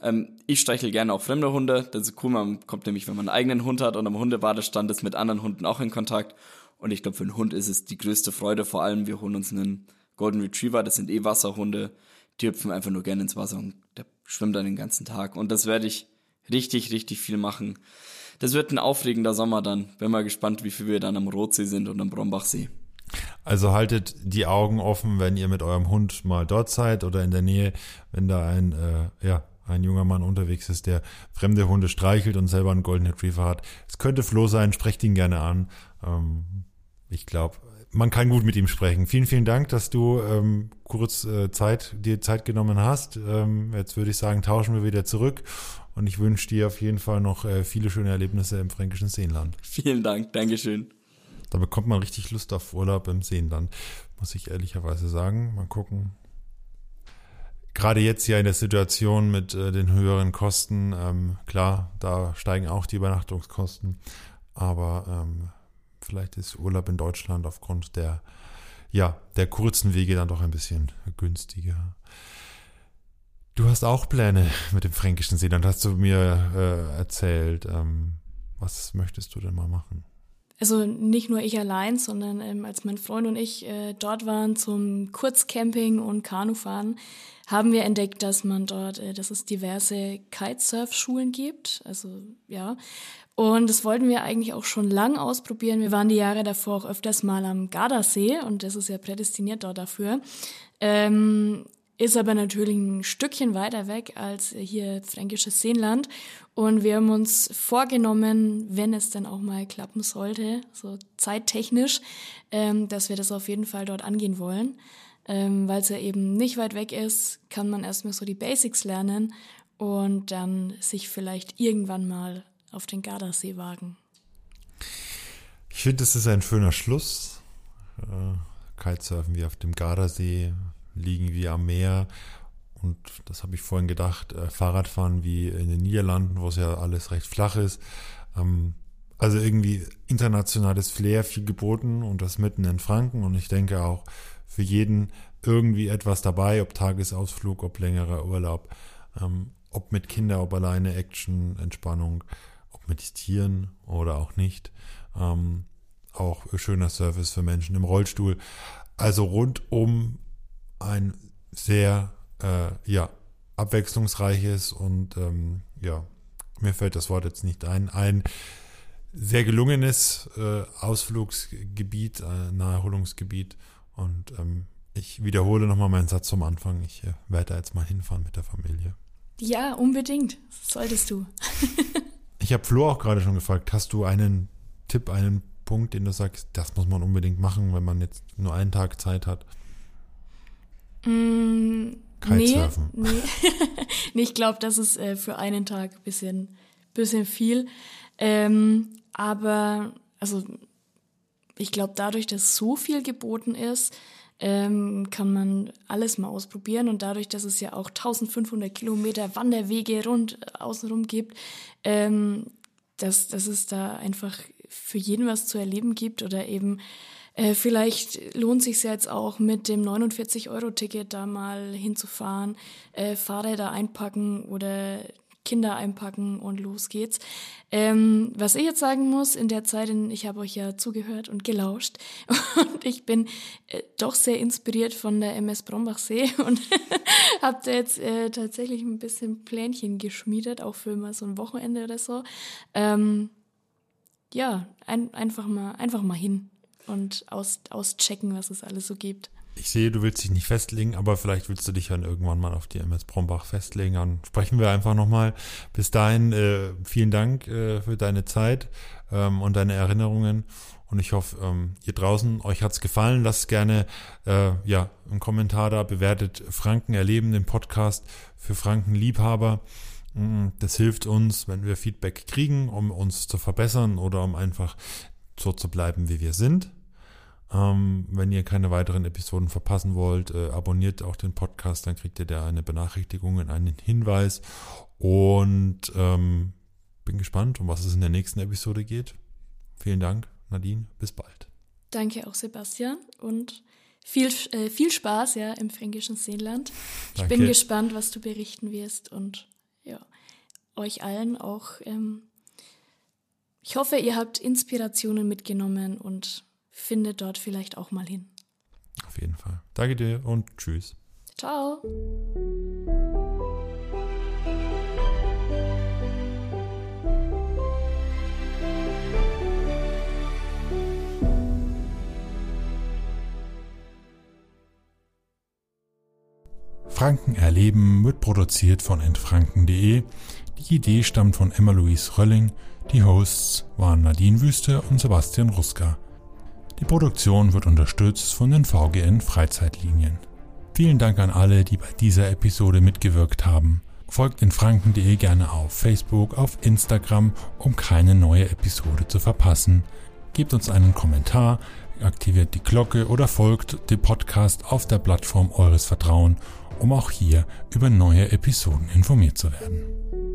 ähm, 0.02 0.36
ich 0.46 0.60
streichel 0.60 0.90
gerne 0.90 1.12
auch 1.12 1.22
fremde 1.22 1.52
Hunde. 1.52 1.88
Das 1.90 2.02
ist 2.02 2.22
cool. 2.22 2.30
Man 2.30 2.66
kommt 2.66 2.86
nämlich, 2.86 3.06
wenn 3.08 3.16
man 3.16 3.28
einen 3.28 3.36
eigenen 3.36 3.64
Hund 3.64 3.80
hat 3.80 3.96
und 3.96 4.06
am 4.06 4.18
Hundebadestand 4.18 4.90
ist, 4.90 5.02
mit 5.02 5.14
anderen 5.14 5.42
Hunden 5.42 5.66
auch 5.66 5.80
in 5.80 5.90
Kontakt. 5.90 6.34
Und 6.78 6.90
ich 6.92 7.02
glaube, 7.02 7.16
für 7.16 7.24
einen 7.24 7.36
Hund 7.36 7.52
ist 7.52 7.68
es 7.68 7.84
die 7.84 7.98
größte 7.98 8.32
Freude. 8.32 8.64
Vor 8.64 8.82
allem, 8.82 9.06
wir 9.06 9.20
holen 9.20 9.36
uns 9.36 9.52
einen 9.52 9.86
Golden 10.16 10.40
Retriever. 10.40 10.82
Das 10.82 10.96
sind 10.96 11.10
eh 11.10 11.24
Wasserhunde 11.24 11.92
die 12.40 12.48
hüpfen 12.48 12.70
einfach 12.70 12.90
nur 12.90 13.02
gerne 13.02 13.22
ins 13.22 13.36
Wasser 13.36 13.58
und 13.58 13.74
der 13.96 14.06
schwimmt 14.24 14.56
dann 14.56 14.64
den 14.64 14.76
ganzen 14.76 15.04
Tag. 15.04 15.36
Und 15.36 15.50
das 15.50 15.66
werde 15.66 15.86
ich 15.86 16.06
richtig, 16.50 16.92
richtig 16.92 17.20
viel 17.20 17.36
machen. 17.36 17.78
Das 18.38 18.54
wird 18.54 18.72
ein 18.72 18.78
aufregender 18.78 19.34
Sommer 19.34 19.60
dann. 19.60 19.88
Bin 19.98 20.10
mal 20.10 20.24
gespannt, 20.24 20.64
wie 20.64 20.70
viel 20.70 20.86
wir 20.86 21.00
dann 21.00 21.16
am 21.16 21.28
Rotsee 21.28 21.64
sind 21.64 21.88
und 21.88 22.00
am 22.00 22.10
Brombachsee. 22.10 22.70
Also 23.44 23.72
haltet 23.72 24.14
die 24.22 24.46
Augen 24.46 24.80
offen, 24.80 25.18
wenn 25.18 25.36
ihr 25.36 25.48
mit 25.48 25.62
eurem 25.62 25.90
Hund 25.90 26.24
mal 26.24 26.46
dort 26.46 26.70
seid 26.70 27.04
oder 27.04 27.24
in 27.24 27.32
der 27.32 27.42
Nähe, 27.42 27.72
wenn 28.12 28.28
da 28.28 28.48
ein, 28.48 28.72
äh, 28.72 29.26
ja, 29.26 29.42
ein 29.70 29.85
junger 29.85 30.04
Mann 30.04 30.22
unterwegs 30.22 30.68
ist, 30.68 30.87
der 30.87 31.02
fremde 31.33 31.68
Hunde 31.68 31.88
streichelt 31.88 32.37
und 32.37 32.46
selber 32.48 32.70
einen 32.72 32.83
Golden 32.83 33.06
Retriever 33.06 33.44
hat. 33.44 33.62
Es 33.88 33.98
könnte 33.98 34.22
Flo 34.22 34.46
sein, 34.46 34.72
sprecht 34.72 35.02
ihn 35.04 35.14
gerne 35.14 35.40
an. 35.40 35.68
Ähm, 36.04 36.44
ich 37.09 37.26
glaube, 37.26 37.56
man 37.92 38.11
kann 38.11 38.28
gut 38.28 38.44
mit 38.44 38.56
ihm 38.56 38.68
sprechen. 38.68 39.06
Vielen, 39.06 39.26
vielen 39.26 39.44
Dank, 39.44 39.68
dass 39.68 39.90
du 39.90 40.20
ähm, 40.20 40.70
kurz 40.85 41.24
äh, 41.24 41.50
Zeit, 41.50 41.96
dir 41.98 42.20
Zeit 42.20 42.44
genommen 42.44 42.78
hast. 42.78 43.16
Ähm, 43.16 43.72
jetzt 43.74 43.96
würde 43.96 44.11
ich 44.11 44.16
sagen, 44.16 44.42
tauschen 44.42 44.74
wir 44.74 44.85
wieder 44.85 45.04
zurück. 45.04 45.42
Und 45.96 46.06
ich 46.06 46.18
wünsche 46.18 46.48
dir 46.48 46.68
auf 46.68 46.80
jeden 46.80 46.98
Fall 46.98 47.20
noch 47.20 47.44
äh, 47.44 47.64
viele 47.64 47.90
schöne 47.90 48.11
Erlebnisse 48.11 48.61
im 48.61 48.70
fränkischen 48.70 49.09
Seenland. 49.09 49.56
Vielen 49.62 50.02
Dank, 50.02 50.33
Dankeschön. 50.33 50.88
Da 51.50 51.59
bekommt 51.59 51.88
man 51.88 51.98
richtig 51.98 52.30
Lust 52.30 52.52
auf 52.52 52.72
Urlaub 52.74 53.09
im 53.09 53.22
Seenland, 53.22 53.74
muss 54.20 54.37
ich 54.37 54.50
ehrlicherweise 54.50 55.09
sagen. 55.09 55.54
Mal 55.56 55.66
gucken. 55.66 56.12
Gerade 57.74 58.00
jetzt 58.00 58.26
ja 58.26 58.38
in 58.38 58.44
der 58.44 58.54
Situation 58.54 59.30
mit 59.30 59.54
äh, 59.54 59.72
den 59.72 59.92
höheren 59.92 60.33
Kosten, 60.33 60.92
ähm, 60.92 61.38
klar, 61.46 61.92
da 62.00 62.35
steigen 62.35 62.68
auch 62.68 62.87
die 62.87 62.96
Übernachtungskosten. 62.96 64.00
Aber 64.54 65.04
ähm, 65.09 65.50
Vielleicht 66.00 66.37
ist 66.37 66.56
Urlaub 66.56 66.88
in 66.88 66.96
Deutschland 66.96 67.46
aufgrund 67.46 67.96
der, 67.96 68.22
ja, 68.90 69.20
der 69.37 69.46
kurzen 69.46 69.94
Wege 69.94 70.14
dann 70.14 70.28
doch 70.28 70.40
ein 70.40 70.50
bisschen 70.50 70.90
günstiger. 71.16 71.94
Du 73.54 73.68
hast 73.68 73.85
auch 73.85 74.09
Pläne 74.09 74.50
mit 74.72 74.85
dem 74.85 74.92
Fränkischen 74.92 75.37
See, 75.37 75.48
dann 75.48 75.64
hast 75.64 75.85
du 75.85 75.90
mir 75.90 76.50
äh, 76.54 76.96
erzählt. 76.96 77.66
Ähm, 77.66 78.14
was 78.59 78.94
möchtest 78.94 79.35
du 79.35 79.40
denn 79.40 79.54
mal 79.54 79.68
machen? 79.68 80.04
Also 80.61 80.85
nicht 80.85 81.31
nur 81.31 81.40
ich 81.40 81.59
allein, 81.59 81.99
sondern 81.99 82.40
ähm, 82.42 82.66
als 82.66 82.85
mein 82.85 82.99
Freund 82.99 83.27
und 83.27 83.37
ich 83.37 83.66
äh, 83.66 83.94
dort 83.99 84.27
waren 84.27 84.57
zum 84.57 85.11
Kurzcamping 85.11 85.99
und 85.99 86.23
Kanufahren, 86.23 86.99
haben 87.46 87.73
wir 87.73 87.85
entdeckt, 87.85 88.23
dass 88.23 88.44
man 88.44 88.66
dort, 88.66 88.99
äh, 88.99 89.14
dass 89.14 89.31
es 89.31 89.46
diverse 89.46 90.20
Kitesurf-Schulen 90.31 91.33
gibt. 91.33 91.81
Also 91.87 92.09
ja, 92.46 92.77
und 93.35 93.70
das 93.70 93.87
wollten 93.87 94.11
wir 94.11 94.23
eigentlich 94.23 94.53
auch 94.53 94.64
schon 94.64 94.90
lang 94.90 95.16
ausprobieren. 95.16 95.81
Wir 95.81 95.92
waren 95.92 96.11
die 96.11 96.16
Jahre 96.16 96.42
davor 96.42 96.77
auch 96.77 96.85
öfters 96.85 97.23
mal 97.23 97.46
am 97.46 97.70
Gardasee 97.70 98.38
und 98.46 98.62
das 98.62 98.77
ist 98.77 98.90
ja 98.90 98.99
prädestiniert 98.99 99.64
dort 99.64 99.79
dafür. 99.79 100.20
Ähm, 100.79 101.64
ist 102.00 102.16
aber 102.16 102.32
natürlich 102.34 102.76
ein 102.76 103.04
Stückchen 103.04 103.52
weiter 103.52 103.86
weg 103.86 104.12
als 104.14 104.54
hier 104.56 105.02
fränkisches 105.02 105.60
Seenland. 105.60 106.08
Und 106.54 106.82
wir 106.82 106.96
haben 106.96 107.10
uns 107.10 107.50
vorgenommen, 107.52 108.66
wenn 108.70 108.94
es 108.94 109.10
dann 109.10 109.26
auch 109.26 109.40
mal 109.40 109.66
klappen 109.66 110.02
sollte, 110.02 110.62
so 110.72 110.98
zeittechnisch, 111.18 112.00
ähm, 112.52 112.88
dass 112.88 113.10
wir 113.10 113.16
das 113.16 113.30
auf 113.30 113.48
jeden 113.48 113.66
Fall 113.66 113.84
dort 113.84 114.02
angehen 114.02 114.38
wollen. 114.38 114.80
Ähm, 115.28 115.68
Weil 115.68 115.82
es 115.82 115.90
ja 115.90 115.98
eben 115.98 116.38
nicht 116.38 116.56
weit 116.56 116.72
weg 116.72 116.92
ist, 116.92 117.38
kann 117.50 117.68
man 117.68 117.84
erstmal 117.84 118.14
so 118.14 118.24
die 118.24 118.34
Basics 118.34 118.84
lernen 118.84 119.34
und 119.76 120.30
dann 120.30 120.72
sich 120.80 121.10
vielleicht 121.10 121.60
irgendwann 121.60 122.08
mal 122.08 122.44
auf 122.72 122.86
den 122.86 123.02
Gardasee 123.02 123.58
wagen. 123.58 123.98
Ich 125.68 125.82
finde, 125.82 125.98
das 125.98 126.16
ist 126.16 126.26
ein 126.26 126.40
schöner 126.40 126.72
Schluss. 126.72 127.42
Äh, 127.98 128.82
Kitesurfen 128.82 129.34
wie 129.34 129.44
auf 129.44 129.56
dem 129.56 129.72
Gardasee, 129.72 130.54
liegen 130.94 131.33
wie 131.33 131.48
am 131.48 131.66
Meer. 131.66 132.07
Und 132.74 132.96
das 133.26 133.42
habe 133.42 133.55
ich 133.55 133.62
vorhin 133.62 133.88
gedacht, 133.88 134.33
äh, 134.33 134.48
Fahrradfahren 134.48 135.23
wie 135.23 135.48
in 135.48 135.69
den 135.69 135.81
Niederlanden, 135.81 136.40
wo 136.40 136.48
es 136.48 136.56
ja 136.56 136.75
alles 136.75 137.10
recht 137.10 137.27
flach 137.27 137.56
ist. 137.56 137.81
Ähm, 138.37 138.75
also 139.19 139.38
irgendwie 139.38 139.87
internationales 140.06 140.90
Flair 140.90 141.25
viel 141.25 141.44
geboten 141.44 142.02
und 142.02 142.23
das 142.23 142.38
mitten 142.38 142.64
in 142.64 142.79
Franken. 142.79 143.23
Und 143.23 143.35
ich 143.35 143.48
denke 143.48 143.83
auch 143.83 144.04
für 144.46 144.62
jeden 144.62 145.12
irgendwie 145.44 145.88
etwas 145.88 146.23
dabei, 146.23 146.62
ob 146.62 146.75
Tagesausflug, 146.75 147.62
ob 147.62 147.79
längerer 147.79 148.25
Urlaub, 148.25 148.75
ähm, 149.21 149.52
ob 149.71 149.92
mit 149.92 150.08
Kinder, 150.08 150.42
ob 150.42 150.54
alleine 150.54 150.94
Action, 150.94 151.56
Entspannung 151.58 152.25
meditieren 152.90 153.71
oder 153.87 154.17
auch 154.17 154.37
nicht. 154.37 154.71
Ähm, 155.17 155.64
auch 156.12 156.44
schöner 156.56 156.90
Service 156.90 157.31
für 157.31 157.42
Menschen 157.42 157.77
im 157.77 157.85
Rollstuhl. 157.85 158.37
Also 158.98 159.25
rundum 159.25 160.19
ein 160.81 161.14
sehr 161.52 162.12
äh, 162.42 162.70
ja, 162.85 163.10
abwechslungsreiches 163.56 164.72
und 164.72 165.16
ähm, 165.16 165.62
ja, 165.81 166.04
mir 166.60 166.74
fällt 166.74 166.96
das 166.96 167.10
Wort 167.10 167.24
jetzt 167.24 167.44
nicht 167.44 167.64
ein, 167.64 167.88
ein 167.88 168.24
sehr 169.12 169.44
gelungenes 169.44 170.28
äh, 170.37 170.62
Ausflugsgebiet, 170.81 172.20
äh, 172.20 172.52
Naherholungsgebiet. 172.52 173.56
Und 173.96 174.33
ähm, 174.38 174.66
ich 174.94 175.24
wiederhole 175.24 175.66
nochmal 175.66 175.88
meinen 175.88 176.08
Satz 176.08 176.28
zum 176.28 176.42
Anfang. 176.42 176.83
Ich 176.83 177.04
äh, 177.04 177.14
werde 177.28 177.46
da 177.46 177.56
jetzt 177.56 177.74
mal 177.74 177.85
hinfahren 177.85 178.22
mit 178.22 178.37
der 178.37 178.44
Familie. 178.44 178.94
Ja, 179.40 179.74
unbedingt. 179.74 180.38
Solltest 180.62 181.10
du. 181.10 181.26
ich 182.38 182.52
habe 182.52 182.64
Flo 182.64 182.90
auch 182.90 182.98
gerade 182.98 183.20
schon 183.20 183.35
gefragt, 183.35 183.72
hast 183.72 183.92
du 183.92 184.04
einen 184.04 184.48
Tipp, 184.87 185.08
einen 185.08 185.42
Punkt, 185.64 185.94
den 185.94 186.04
du 186.04 186.12
sagst, 186.12 186.48
das 186.52 186.76
muss 186.76 186.87
man 186.87 187.02
unbedingt 187.02 187.40
machen, 187.40 187.72
wenn 187.74 187.85
man 187.85 188.00
jetzt 188.00 188.22
nur 188.37 188.54
einen 188.54 188.72
Tag 188.72 189.00
Zeit 189.00 189.26
hat? 189.26 189.46
Mm, 191.05 191.92
Kitesurfen. 192.21 192.90
Nee, 192.92 193.09
nee. 193.11 193.23
nee 194.15 194.23
ich 194.23 194.35
glaube, 194.35 194.59
das 194.61 194.79
ist 194.79 194.96
äh, 194.98 195.17
für 195.17 195.37
einen 195.37 195.67
Tag 195.67 195.94
ein 195.94 196.03
bisschen, 196.05 196.57
bisschen 196.94 197.27
viel. 197.27 197.67
Ähm, 198.19 198.88
aber, 199.13 199.94
also, 200.19 200.44
ich 201.57 201.73
glaube, 201.73 201.94
dadurch, 201.96 202.27
dass 202.27 202.57
so 202.57 202.77
viel 202.77 203.03
geboten 203.03 203.55
ist, 203.55 203.94
ähm, 204.38 205.09
kann 205.11 205.33
man 205.33 205.73
alles 205.87 206.19
mal 206.19 206.29
ausprobieren. 206.29 206.88
Und 206.88 207.03
dadurch, 207.03 207.29
dass 207.29 207.44
es 207.44 207.61
ja 207.61 207.75
auch 207.75 207.88
1500 207.90 208.75
Kilometer 208.75 209.37
Wanderwege 209.37 210.05
rund 210.05 210.38
äh, 210.40 210.59
außenrum 210.59 211.07
gibt, 211.07 211.37
ähm, 211.85 212.46
dass, 212.96 213.29
dass 213.29 213.46
es 213.46 213.67
da 213.67 213.96
einfach 213.96 214.38
für 214.69 214.98
jeden 214.98 215.27
was 215.27 215.46
zu 215.46 215.59
erleben 215.59 215.94
gibt 215.94 216.23
oder 216.23 216.46
eben 216.46 216.81
äh, 217.40 217.54
vielleicht 217.54 218.36
lohnt 218.36 218.62
sich 218.62 218.82
jetzt 218.82 219.08
auch 219.08 219.38
mit 219.38 219.68
dem 219.68 219.82
49-Euro-Ticket 219.82 221.14
da 221.14 221.24
mal 221.24 221.72
hinzufahren, 221.72 222.54
äh, 222.92 223.16
Fahrräder 223.16 223.70
einpacken 223.70 224.44
oder 224.44 224.98
Kinder 225.46 225.74
einpacken 225.74 226.38
und 226.38 226.60
los 226.60 226.90
geht's. 226.90 227.18
Ähm, 227.72 228.32
was 228.36 228.56
ich 228.56 228.64
jetzt 228.64 228.78
sagen 228.78 229.08
muss, 229.08 229.36
in 229.36 229.48
der 229.48 229.64
Zeit, 229.64 229.88
in, 229.88 230.10
ich 230.10 230.26
habe 230.26 230.40
euch 230.40 230.54
ja 230.54 230.76
zugehört 230.76 231.30
und 231.30 231.42
gelauscht 231.42 231.96
und 232.56 232.84
ich 232.84 233.06
bin 233.06 233.26
äh, 233.68 233.82
doch 233.98 234.14
sehr 234.14 234.38
inspiriert 234.38 234.92
von 234.92 235.18
der 235.22 235.34
MS 235.36 235.62
Brombachsee 235.62 236.30
und 236.46 236.60
habe 237.40 237.58
da 237.64 237.70
jetzt 237.70 237.98
äh, 238.00 238.28
tatsächlich 238.28 238.82
ein 238.82 238.98
bisschen 238.98 239.46
Plänchen 239.46 239.96
geschmiedet, 239.96 240.60
auch 240.60 240.74
für 240.74 240.94
mal 240.94 241.14
so 241.14 241.24
ein 241.24 241.38
Wochenende 241.38 241.84
oder 241.84 241.96
so. 241.96 242.22
Ähm, 242.74 243.30
ja, 244.34 244.66
ein, 244.86 245.14
einfach 245.14 245.46
mal, 245.46 245.72
einfach 245.72 246.02
mal 246.02 246.12
hin 246.12 246.50
und 246.90 247.24
aus, 247.30 247.60
auschecken, 247.70 248.34
was 248.34 248.50
es 248.50 248.62
alles 248.62 248.86
so 248.86 248.96
gibt. 248.96 249.30
Ich 249.56 249.70
sehe, 249.70 249.90
du 249.90 250.00
willst 250.00 250.22
dich 250.22 250.30
nicht 250.30 250.46
festlegen, 250.46 250.94
aber 250.94 251.16
vielleicht 251.16 251.48
willst 251.48 251.66
du 251.66 251.72
dich 251.72 251.88
dann 251.88 252.04
irgendwann 252.04 252.38
mal 252.38 252.54
auf 252.54 252.66
die 252.66 252.78
MS 252.78 253.04
Brombach 253.04 253.44
festlegen. 253.44 253.94
Dann 253.94 254.20
sprechen 254.26 254.58
wir 254.58 254.70
einfach 254.70 254.94
nochmal. 254.94 255.34
Bis 255.72 255.90
dahin, 255.90 256.32
äh, 256.32 256.72
vielen 256.84 257.10
Dank 257.10 257.48
äh, 257.48 257.82
für 257.82 257.96
deine 257.96 258.24
Zeit 258.24 258.68
ähm, 259.10 259.42
und 259.42 259.56
deine 259.56 259.74
Erinnerungen. 259.74 260.44
Und 260.86 260.98
ich 260.98 261.12
hoffe, 261.12 261.36
ähm, 261.42 261.74
ihr 261.84 261.92
draußen, 261.92 262.40
euch 262.42 262.62
hat's 262.62 262.80
gefallen. 262.80 263.22
Lasst 263.22 263.48
gerne 263.48 263.86
äh, 264.24 264.52
ja, 264.64 264.90
einen 265.10 265.20
Kommentar 265.20 265.70
da, 265.70 265.82
bewertet 265.82 266.42
Franken 266.48 266.94
erleben, 266.94 267.32
den 267.32 267.44
Podcast 267.44 268.04
für 268.36 268.54
Frankenliebhaber. 268.54 269.60
Mm, 270.14 270.48
das 270.58 270.76
hilft 270.76 271.06
uns, 271.06 271.48
wenn 271.48 271.64
wir 271.64 271.76
Feedback 271.76 272.26
kriegen, 272.26 272.68
um 272.68 272.90
uns 272.90 273.28
zu 273.28 273.36
verbessern 273.36 273.98
oder 273.98 274.22
um 274.22 274.34
einfach 274.34 274.76
so 275.38 275.52
zu 275.52 275.68
bleiben, 275.68 276.08
wie 276.08 276.20
wir 276.20 276.32
sind. 276.32 276.70
Ähm, 277.53 278.07
wenn 278.11 278.31
ihr 278.31 278.44
keine 278.44 278.71
weiteren 278.71 279.05
Episoden 279.05 279.48
verpassen 279.48 279.94
wollt, 279.94 280.31
äh, 280.31 280.51
abonniert 280.51 281.03
auch 281.03 281.17
den 281.17 281.35
Podcast, 281.35 281.87
dann 281.87 281.96
kriegt 281.96 282.19
ihr 282.19 282.27
da 282.27 282.46
eine 282.46 282.63
Benachrichtigung 282.63 283.37
und 283.37 283.51
einen 283.51 283.77
Hinweis. 283.83 284.40
Und 284.98 285.92
ähm, 285.96 286.53
bin 287.05 287.19
gespannt, 287.19 287.61
um 287.61 287.67
was 287.67 287.85
es 287.85 287.94
in 287.94 288.01
der 288.01 288.11
nächsten 288.11 288.40
Episode 288.40 288.85
geht. 288.85 289.15
Vielen 289.77 290.01
Dank, 290.01 290.29
Nadine. 290.51 290.87
Bis 290.98 291.11
bald. 291.13 291.48
Danke 291.90 292.27
auch, 292.27 292.35
Sebastian. 292.35 292.98
Und 293.19 293.65
viel, 294.05 294.29
äh, 294.53 294.71
viel 294.71 294.92
Spaß 294.92 295.35
ja 295.35 295.55
im 295.55 295.71
fränkischen 295.71 296.17
Seenland. 296.17 296.71
Ich 297.15 297.21
Danke. 297.21 297.37
bin 297.37 297.46
gespannt, 297.46 297.94
was 297.94 298.11
du 298.11 298.21
berichten 298.21 298.71
wirst 298.71 299.11
und 299.11 299.48
ja, 299.83 300.01
euch 300.77 301.03
allen 301.03 301.37
auch. 301.37 301.81
Ähm, 301.85 302.31
ich 303.63 303.77
hoffe, 303.77 303.96
ihr 303.96 304.17
habt 304.17 304.38
Inspirationen 304.38 305.27
mitgenommen 305.27 305.98
und 305.98 306.44
findet 306.81 307.20
dort 307.20 307.38
vielleicht 307.38 307.76
auch 307.76 307.90
mal 307.90 308.06
hin. 308.06 308.31
Auf 309.06 309.20
jeden 309.20 309.37
Fall. 309.37 309.62
Danke 309.74 309.96
dir 309.96 310.24
und 310.24 310.56
tschüss. 310.56 310.96
Ciao. 311.37 311.83
Franken 327.00 327.35
erleben 327.35 328.04
wird 328.04 328.20
produziert 328.20 328.83
von 328.83 329.00
entfranken.de. 329.00 330.02
Die 330.58 330.74
Idee 330.74 331.02
stammt 331.02 331.35
von 331.37 331.50
Emma-Louise 331.50 332.18
Rölling. 332.18 332.52
Die 332.92 333.02
Hosts 333.02 333.64
waren 333.78 334.02
Nadine 334.02 334.42
Wüste 334.42 334.83
und 334.83 335.00
Sebastian 335.00 335.48
Ruska. 335.48 335.96
Die 336.81 336.87
Produktion 336.87 337.52
wird 337.52 337.66
unterstützt 337.66 338.33
von 338.33 338.50
den 338.50 338.64
VGN 338.64 339.20
Freizeitlinien. 339.20 340.18
Vielen 340.74 340.98
Dank 340.98 341.18
an 341.18 341.28
alle, 341.28 341.62
die 341.62 341.76
bei 341.76 341.92
dieser 342.00 342.31
Episode 342.31 342.81
mitgewirkt 342.81 343.44
haben. 343.44 343.83
Folgt 344.08 344.40
in 344.40 344.50
franken.de 344.50 345.16
gerne 345.16 345.52
auf 345.52 345.72
Facebook, 345.72 346.38
auf 346.38 346.56
Instagram, 346.62 347.33
um 347.58 347.76
keine 347.76 348.14
neue 348.14 348.50
Episode 348.50 349.06
zu 349.06 349.20
verpassen. 349.20 349.85
Gebt 350.33 350.54
uns 350.54 350.70
einen 350.70 350.94
Kommentar, 350.94 351.60
aktiviert 352.02 352.54
die 352.54 352.62
Glocke 352.62 353.08
oder 353.08 353.28
folgt 353.28 353.90
dem 353.90 354.00
Podcast 354.00 354.64
auf 354.64 354.87
der 354.87 354.98
Plattform 354.98 355.50
eures 355.52 355.85
Vertrauens, 355.85 356.38
um 356.78 356.92
auch 356.92 357.10
hier 357.10 357.46
über 357.74 357.90
neue 357.90 358.33
Episoden 358.33 358.88
informiert 358.94 359.37
zu 359.37 359.52
werden. 359.52 360.29